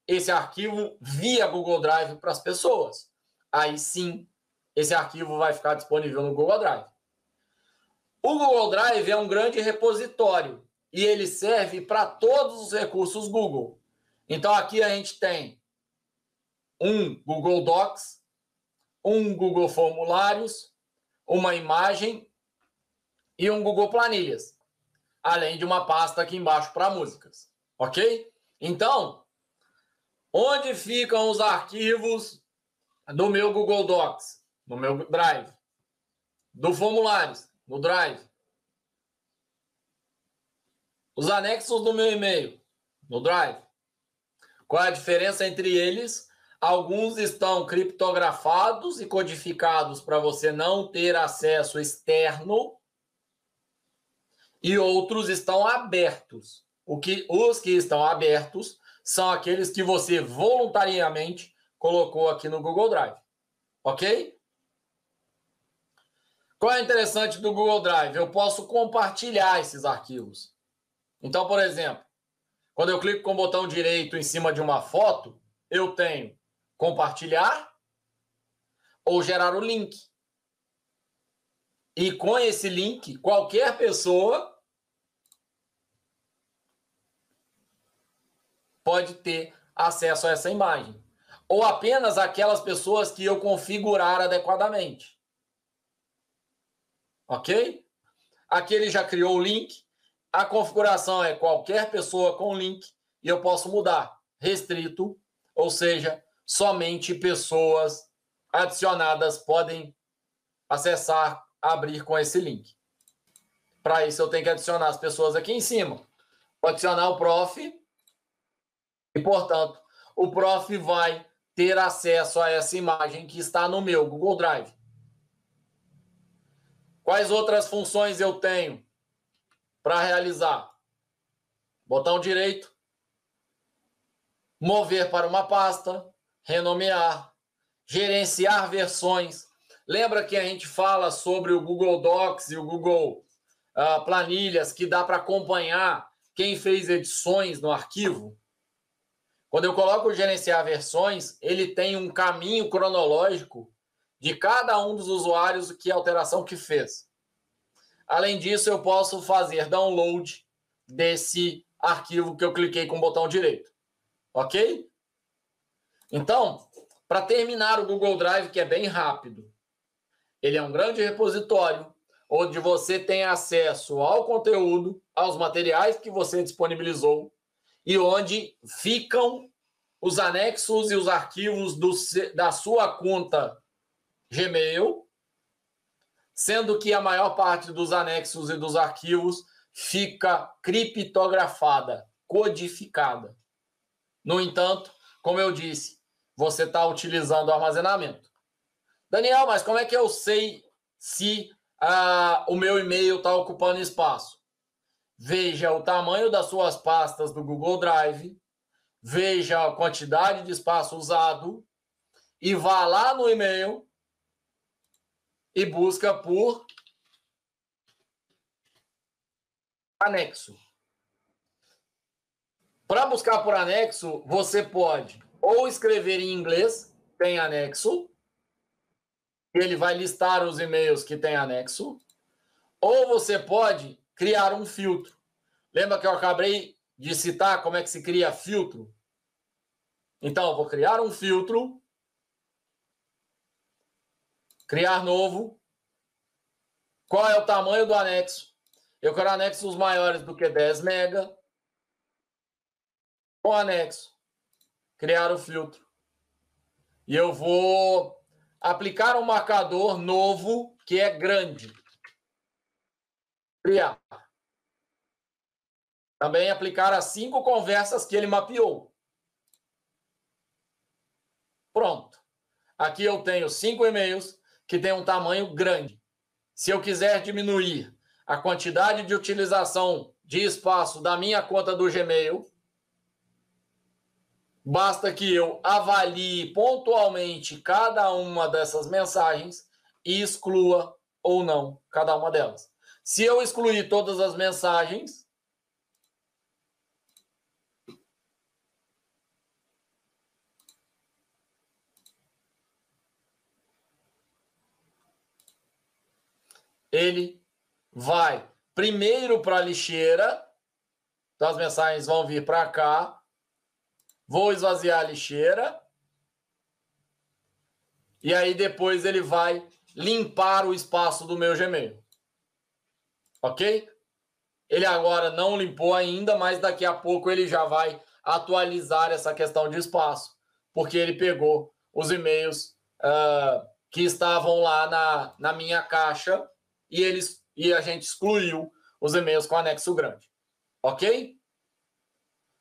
esse 0.07 0.31
arquivo 0.31 0.97
via 0.99 1.47
Google 1.47 1.81
Drive 1.81 2.17
para 2.17 2.31
as 2.31 2.39
pessoas. 2.39 3.09
Aí 3.51 3.77
sim, 3.77 4.27
esse 4.75 4.93
arquivo 4.93 5.37
vai 5.37 5.53
ficar 5.53 5.75
disponível 5.75 6.21
no 6.21 6.33
Google 6.33 6.59
Drive. 6.59 6.85
O 8.21 8.37
Google 8.37 8.69
Drive 8.69 9.09
é 9.09 9.15
um 9.15 9.27
grande 9.27 9.61
repositório 9.61 10.67
e 10.91 11.03
ele 11.03 11.25
serve 11.25 11.81
para 11.81 12.05
todos 12.05 12.61
os 12.61 12.73
recursos 12.73 13.27
Google. 13.27 13.79
Então 14.27 14.53
aqui 14.53 14.83
a 14.83 14.89
gente 14.89 15.19
tem 15.19 15.59
um 16.81 17.15
Google 17.23 17.63
Docs, 17.63 18.21
um 19.03 19.35
Google 19.35 19.69
Formulários, 19.69 20.68
uma 21.29 21.53
imagem 21.53 22.27
e 23.37 23.51
um 23.51 23.61
Google 23.61 23.89
Planilhas, 23.89 24.57
além 25.21 25.57
de 25.59 25.63
uma 25.63 25.85
pasta 25.85 26.21
aqui 26.21 26.35
embaixo 26.35 26.73
para 26.73 26.89
músicas, 26.89 27.49
ok? 27.77 28.33
Então, 28.59 29.23
onde 30.33 30.73
ficam 30.73 31.29
os 31.29 31.39
arquivos 31.39 32.43
do 33.13 33.29
meu 33.29 33.53
Google 33.53 33.85
Docs, 33.85 34.43
no 34.65 34.75
meu 34.75 35.07
Drive, 35.09 35.53
do 36.51 36.73
Formulários, 36.73 37.47
no 37.67 37.79
Drive, 37.79 38.27
os 41.15 41.29
anexos 41.29 41.83
do 41.83 41.93
meu 41.93 42.11
e-mail, 42.11 42.59
no 43.07 43.21
Drive. 43.21 43.61
Qual 44.67 44.83
é 44.83 44.87
a 44.87 44.91
diferença 44.91 45.45
entre 45.45 45.75
eles? 45.75 46.28
Alguns 46.61 47.17
estão 47.17 47.65
criptografados 47.65 48.99
e 48.99 49.05
codificados 49.05 50.01
para 50.01 50.19
você 50.19 50.51
não 50.51 50.87
ter 50.87 51.15
acesso 51.15 51.79
externo, 51.79 52.79
e 54.61 54.77
outros 54.77 55.29
estão 55.29 55.65
abertos. 55.65 56.65
O 56.85 56.99
que, 56.99 57.25
os 57.29 57.59
que 57.59 57.71
estão 57.71 58.03
abertos 58.03 58.79
são 59.03 59.31
aqueles 59.31 59.69
que 59.69 59.81
você 59.81 60.19
voluntariamente 60.21 61.55
colocou 61.77 62.29
aqui 62.29 62.49
no 62.49 62.61
Google 62.61 62.89
Drive. 62.89 63.17
Ok? 63.83 64.37
Qual 66.57 66.73
é 66.73 66.81
interessante 66.81 67.39
do 67.39 67.53
Google 67.53 67.81
Drive? 67.81 68.15
Eu 68.15 68.29
posso 68.29 68.67
compartilhar 68.67 69.61
esses 69.61 69.85
arquivos. 69.85 70.53
Então, 71.21 71.47
por 71.47 71.59
exemplo, 71.59 72.03
quando 72.75 72.89
eu 72.89 72.99
clico 72.99 73.23
com 73.23 73.31
o 73.31 73.35
botão 73.35 73.67
direito 73.67 74.17
em 74.17 74.23
cima 74.23 74.51
de 74.51 74.59
uma 74.59 74.81
foto, 74.81 75.39
eu 75.69 75.93
tenho 75.93 76.37
compartilhar 76.79 77.75
ou 79.03 79.21
gerar 79.21 79.53
o 79.53 79.59
link. 79.59 80.09
E 81.95 82.13
com 82.13 82.39
esse 82.39 82.69
link, 82.69 83.17
qualquer 83.17 83.77
pessoa 83.77 84.57
pode 88.81 89.15
ter 89.15 89.53
acesso 89.75 90.25
a 90.25 90.31
essa 90.31 90.49
imagem. 90.49 91.03
Ou 91.49 91.63
apenas 91.63 92.17
aquelas 92.17 92.61
pessoas 92.61 93.11
que 93.11 93.25
eu 93.25 93.41
configurar 93.41 94.21
adequadamente. 94.21 95.19
Ok? 97.27 97.85
Aqui 98.47 98.73
ele 98.73 98.89
já 98.89 99.03
criou 99.03 99.35
o 99.35 99.41
link. 99.41 99.85
A 100.31 100.45
configuração 100.45 101.21
é 101.23 101.35
qualquer 101.35 101.91
pessoa 101.91 102.37
com 102.37 102.55
link 102.55 102.87
e 103.21 103.27
eu 103.27 103.41
posso 103.41 103.69
mudar. 103.69 104.17
Restrito, 104.39 105.19
ou 105.53 105.69
seja, 105.69 106.23
somente 106.49 107.13
pessoas 107.13 108.09
adicionadas 108.51 109.37
podem 109.37 109.95
acessar, 110.67 111.45
abrir 111.61 112.03
com 112.03 112.17
esse 112.17 112.39
link. 112.39 112.75
Para 113.83 114.07
isso, 114.07 114.21
eu 114.21 114.27
tenho 114.27 114.43
que 114.43 114.49
adicionar 114.49 114.87
as 114.87 114.97
pessoas 114.97 115.35
aqui 115.35 115.51
em 115.51 115.61
cima. 115.61 116.01
Vou 116.61 116.71
adicionar 116.71 117.09
o 117.09 117.17
prof. 117.17 117.81
E, 119.15 119.21
portanto, 119.21 119.79
o 120.15 120.31
prof 120.31 120.75
vai 120.77 121.25
ter 121.53 121.77
acesso 121.77 122.41
a 122.41 122.49
essa 122.49 122.77
imagem 122.77 123.27
que 123.27 123.39
está 123.39 123.67
no 123.67 123.81
meu 123.81 124.07
Google 124.07 124.37
Drive. 124.37 124.73
Quais 127.03 127.31
outras 127.31 127.67
funções 127.67 128.19
eu 128.19 128.39
tenho? 128.39 128.83
para 129.81 130.01
realizar. 130.01 130.71
Botão 131.85 132.19
direito, 132.19 132.71
mover 134.59 135.09
para 135.09 135.27
uma 135.27 135.47
pasta, 135.47 136.08
renomear, 136.49 137.31
gerenciar 137.85 138.67
versões. 138.71 139.45
Lembra 139.87 140.25
que 140.25 140.35
a 140.35 140.43
gente 140.43 140.65
fala 140.65 141.11
sobre 141.11 141.53
o 141.53 141.61
Google 141.61 142.01
Docs 142.01 142.49
e 142.49 142.57
o 142.57 142.65
Google 142.65 143.23
uh, 143.77 144.03
Planilhas, 144.03 144.73
que 144.73 144.87
dá 144.87 145.03
para 145.03 145.17
acompanhar 145.17 146.09
quem 146.33 146.57
fez 146.57 146.89
edições 146.89 147.61
no 147.61 147.71
arquivo? 147.71 148.35
Quando 149.47 149.65
eu 149.65 149.75
coloco 149.75 150.11
gerenciar 150.11 150.65
versões, 150.65 151.37
ele 151.39 151.67
tem 151.75 151.95
um 151.95 152.11
caminho 152.11 152.67
cronológico 152.67 153.71
de 154.19 154.35
cada 154.35 154.83
um 154.83 154.95
dos 154.95 155.07
usuários 155.07 155.71
que 155.71 155.91
alteração 155.91 156.43
que 156.43 156.57
fez. 156.57 157.07
Além 158.07 158.39
disso, 158.39 158.71
eu 158.71 158.81
posso 158.81 159.21
fazer 159.21 159.69
download 159.69 160.43
desse 160.87 161.63
arquivo 161.79 162.35
que 162.35 162.43
eu 162.43 162.53
cliquei 162.53 162.87
com 162.87 162.97
o 162.97 163.01
botão 163.01 163.27
direito. 163.27 163.69
Ok? 164.33 164.88
Então, 166.11 166.67
Para 167.09 167.23
terminar 167.23 167.79
o 167.79 167.87
Google 167.87 168.17
Drive, 168.17 168.51
que 168.51 168.59
é 168.59 168.65
bem 168.65 168.85
rápido, 168.85 169.51
ele 170.43 170.57
é 170.57 170.61
um 170.61 170.71
grande 170.71 171.01
repositório 171.01 171.91
onde 172.29 172.59
você 172.59 172.99
tem 172.99 173.23
acesso 173.23 173.99
ao 173.99 174.25
conteúdo, 174.25 175.01
aos 175.15 175.35
materiais 175.35 175.97
que 175.97 176.11
você 176.11 176.43
disponibilizou 176.43 177.33
e 177.83 177.97
onde 177.97 178.55
ficam 178.79 179.51
os 179.99 180.19
anexos 180.19 180.91
e 180.91 180.95
os 180.95 181.07
arquivos 181.07 181.75
do, 181.75 181.91
da 182.35 182.51
sua 182.51 182.95
conta 182.95 183.57
Gmail, 184.31 185.07
sendo 186.35 186.77
que 186.77 186.93
a 186.93 187.01
maior 187.01 187.31
parte 187.31 187.73
dos 187.73 187.91
anexos 187.91 188.51
e 188.51 188.57
dos 188.57 188.75
arquivos 188.75 189.43
fica 189.73 190.45
criptografada, 190.61 192.07
codificada. 192.27 193.35
No 194.23 194.39
entanto, 194.39 194.91
como 195.23 195.39
eu 195.39 195.51
disse, 195.51 195.98
você 196.39 196.63
está 196.63 196.87
utilizando 196.87 197.49
o 197.49 197.51
armazenamento. 197.51 198.31
Daniel, 199.09 199.45
mas 199.45 199.61
como 199.61 199.77
é 199.77 199.83
que 199.83 199.95
eu 199.95 200.07
sei 200.07 200.63
se 200.97 201.49
ah, 201.81 202.45
o 202.47 202.55
meu 202.55 202.79
e-mail 202.79 203.17
está 203.17 203.35
ocupando 203.35 203.81
espaço? 203.81 204.39
Veja 205.17 205.73
o 205.73 205.83
tamanho 205.83 206.31
das 206.31 206.45
suas 206.45 206.77
pastas 206.77 207.33
do 207.33 207.43
Google 207.43 207.77
Drive, 207.77 208.41
veja 209.01 209.65
a 209.65 209.75
quantidade 209.75 210.43
de 210.43 210.53
espaço 210.53 210.95
usado 210.95 211.67
e 212.41 212.55
vá 212.55 212.85
lá 212.85 213.13
no 213.13 213.29
e-mail 213.29 213.85
e 215.53 215.65
busca 215.65 216.13
por 216.13 216.65
anexo. 219.99 220.57
Para 222.87 223.07
buscar 223.07 223.39
por 223.39 223.53
anexo, 223.53 224.23
você 224.25 224.63
pode 224.63 225.27
ou 225.41 225.67
escrever 225.67 226.19
em 226.19 226.31
inglês, 226.31 226.95
tem 227.17 227.39
anexo, 227.39 228.09
ele 229.53 229.75
vai 229.75 229.95
listar 229.95 230.43
os 230.43 230.59
e-mails 230.59 231.03
que 231.03 231.17
tem 231.17 231.35
anexo, 231.35 231.99
ou 232.79 233.07
você 233.07 233.37
pode 233.37 233.99
criar 234.15 234.53
um 234.53 234.65
filtro. 234.65 235.17
Lembra 235.73 235.99
que 235.99 236.07
eu 236.07 236.11
acabei 236.11 236.77
de 236.97 237.15
citar 237.15 237.63
como 237.63 237.77
é 237.77 237.83
que 237.83 237.89
se 237.89 238.03
cria 238.03 238.31
filtro? 238.31 238.93
Então, 240.21 240.49
eu 240.49 240.57
vou 240.57 240.67
criar 240.67 241.01
um 241.01 241.11
filtro, 241.11 241.81
criar 244.67 245.03
novo. 245.03 245.59
Qual 247.07 247.27
é 247.27 247.37
o 247.37 247.45
tamanho 247.45 247.87
do 247.87 247.93
anexo? 247.93 248.53
Eu 249.01 249.15
quero 249.15 249.29
anexos 249.29 249.75
maiores 249.75 250.21
do 250.21 250.35
que 250.35 250.47
10 250.47 250.81
mega. 250.81 251.35
Com 253.41 253.53
anexo, 253.53 254.18
criar 254.99 255.31
o 255.31 255.37
filtro. 255.37 255.83
E 257.07 257.15
eu 257.15 257.33
vou 257.33 258.21
aplicar 258.61 259.15
um 259.15 259.23
marcador 259.23 259.97
novo 259.97 260.77
que 260.85 260.99
é 260.99 261.17
grande. 261.17 261.73
Criar. 263.63 263.99
Também 266.19 266.51
aplicar 266.51 266.93
as 266.93 267.05
cinco 267.05 267.41
conversas 267.43 268.05
que 268.05 268.15
ele 268.15 268.27
mapeou. 268.27 268.93
Pronto. 271.73 272.19
Aqui 272.77 273.03
eu 273.03 273.23
tenho 273.23 273.49
cinco 273.49 273.85
e-mails 273.85 274.37
que 274.67 274.77
têm 274.77 274.91
um 274.91 275.05
tamanho 275.05 275.53
grande. 275.53 275.99
Se 276.53 276.71
eu 276.71 276.81
quiser 276.81 277.21
diminuir 277.21 277.97
a 278.27 278.37
quantidade 278.37 279.03
de 279.03 279.15
utilização 279.15 280.13
de 280.25 280.43
espaço 280.43 281.01
da 281.01 281.17
minha 281.17 281.41
conta 281.41 281.73
do 281.75 281.89
Gmail, 281.89 282.45
basta 284.69 285.11
que 285.11 285.33
eu 285.33 285.59
avalie 285.63 286.53
pontualmente 286.53 287.59
cada 287.59 288.11
uma 288.11 288.47
dessas 288.47 288.87
mensagens 288.87 289.67
e 290.05 290.21
exclua 290.21 290.95
ou 291.23 291.43
não 291.43 291.81
cada 291.89 292.15
uma 292.15 292.29
delas. 292.29 292.71
Se 293.03 293.23
eu 293.23 293.41
excluir 293.41 293.89
todas 293.89 294.19
as 294.19 294.35
mensagens, 294.35 295.27
ele 306.91 307.43
vai 307.91 308.47
primeiro 308.75 309.41
para 309.41 309.57
a 309.57 309.61
lixeira, 309.61 310.47
então 311.35 311.49
as 311.49 311.57
mensagens 311.57 312.05
vão 312.05 312.27
vir 312.27 312.45
para 312.45 312.69
cá, 312.69 313.18
vou 314.29 314.53
esvaziar 314.53 314.99
a 314.99 315.03
lixeira, 315.03 315.81
e 318.21 318.31
aí 318.31 318.53
depois 318.53 319.03
ele 319.03 319.21
vai 319.21 319.67
limpar 319.95 320.67
o 320.67 320.73
espaço 320.73 321.25
do 321.25 321.35
meu 321.35 321.57
Gmail. 321.57 321.99
Ok? 323.41 323.89
Ele 324.69 324.85
agora 324.85 325.31
não 325.31 325.57
limpou 325.57 325.95
ainda, 325.95 326.37
mas 326.37 326.59
daqui 326.59 326.85
a 326.85 326.93
pouco 326.93 327.31
ele 327.31 327.47
já 327.47 327.65
vai 327.65 327.99
atualizar 328.23 329.11
essa 329.11 329.33
questão 329.33 329.67
de 329.67 329.79
espaço, 329.79 330.37
porque 330.73 330.97
ele 330.97 331.15
pegou 331.15 331.73
os 331.91 332.11
e-mails 332.11 332.75
uh, 333.03 333.65
que 333.89 334.03
estavam 334.03 334.59
lá 334.59 334.87
na, 334.87 335.35
na 335.39 335.53
minha 335.53 335.81
caixa 335.81 336.47
e 336.91 337.01
eles 337.01 337.43
e 337.57 337.73
a 337.73 337.81
gente 337.81 338.03
excluiu 338.03 338.71
os 339.01 339.15
e-mails 339.15 339.47
com 339.47 339.57
anexo 339.57 339.95
grande. 339.95 340.29
Ok? 340.83 341.38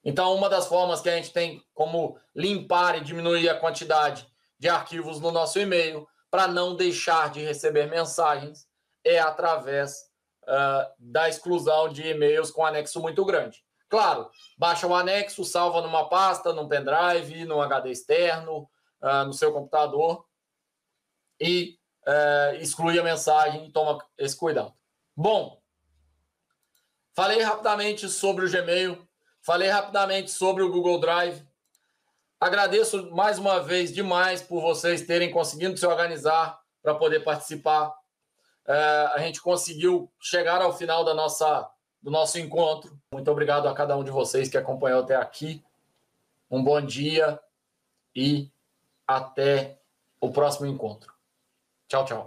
Então, 0.04 0.34
uma 0.34 0.48
das 0.48 0.66
formas 0.66 1.00
que 1.00 1.08
a 1.08 1.16
gente 1.16 1.32
tem 1.32 1.62
como 1.74 2.18
limpar 2.34 2.96
e 2.96 3.00
diminuir 3.00 3.48
a 3.48 3.58
quantidade 3.58 4.26
de 4.58 4.68
arquivos 4.68 5.20
no 5.20 5.30
nosso 5.30 5.58
e-mail 5.58 6.06
para 6.30 6.46
não 6.46 6.76
deixar 6.76 7.30
de 7.30 7.40
receber 7.40 7.86
mensagens 7.86 8.66
é 9.04 9.18
através 9.18 10.10
uh, 10.44 10.92
da 10.98 11.28
exclusão 11.28 11.88
de 11.88 12.06
e-mails 12.06 12.50
com 12.50 12.64
anexo 12.64 13.00
muito 13.00 13.24
grande. 13.24 13.64
Claro, 13.88 14.30
baixa 14.56 14.86
o 14.86 14.94
anexo, 14.94 15.44
salva 15.44 15.80
numa 15.80 16.08
pasta, 16.08 16.52
num 16.52 16.68
pendrive, 16.68 17.44
num 17.44 17.60
HD 17.60 17.90
externo, 17.90 18.68
uh, 19.02 19.24
no 19.24 19.32
seu 19.32 19.52
computador 19.52 20.26
e 21.40 21.78
é, 22.06 22.58
exclui 22.60 22.98
a 22.98 23.02
mensagem 23.02 23.66
e 23.66 23.72
toma 23.72 23.98
esse 24.16 24.36
cuidado. 24.36 24.72
Bom, 25.16 25.60
falei 27.14 27.42
rapidamente 27.42 28.08
sobre 28.08 28.46
o 28.46 28.50
Gmail, 28.50 29.07
falei 29.42 29.68
rapidamente 29.68 30.30
sobre 30.30 30.62
o 30.62 30.70
Google 30.70 31.00
Drive. 31.00 31.42
Agradeço 32.40 33.10
mais 33.10 33.38
uma 33.38 33.60
vez 33.60 33.92
demais 33.92 34.40
por 34.40 34.60
vocês 34.60 35.02
terem 35.02 35.30
conseguido 35.30 35.76
se 35.76 35.86
organizar 35.86 36.60
para 36.82 36.94
poder 36.94 37.20
participar. 37.20 37.92
É, 38.66 39.10
a 39.14 39.18
gente 39.18 39.40
conseguiu 39.40 40.10
chegar 40.20 40.62
ao 40.62 40.76
final 40.76 41.04
da 41.04 41.14
nossa, 41.14 41.68
do 42.00 42.10
nosso 42.10 42.38
encontro. 42.38 42.96
Muito 43.12 43.30
obrigado 43.30 43.66
a 43.66 43.74
cada 43.74 43.96
um 43.96 44.04
de 44.04 44.10
vocês 44.10 44.48
que 44.48 44.58
acompanhou 44.58 45.00
até 45.00 45.16
aqui. 45.16 45.64
Um 46.50 46.62
bom 46.62 46.80
dia 46.80 47.40
e 48.14 48.50
até 49.06 49.78
o 50.20 50.30
próximo 50.30 50.66
encontro. 50.66 51.12
Tchau, 51.88 52.04
tchau. 52.04 52.26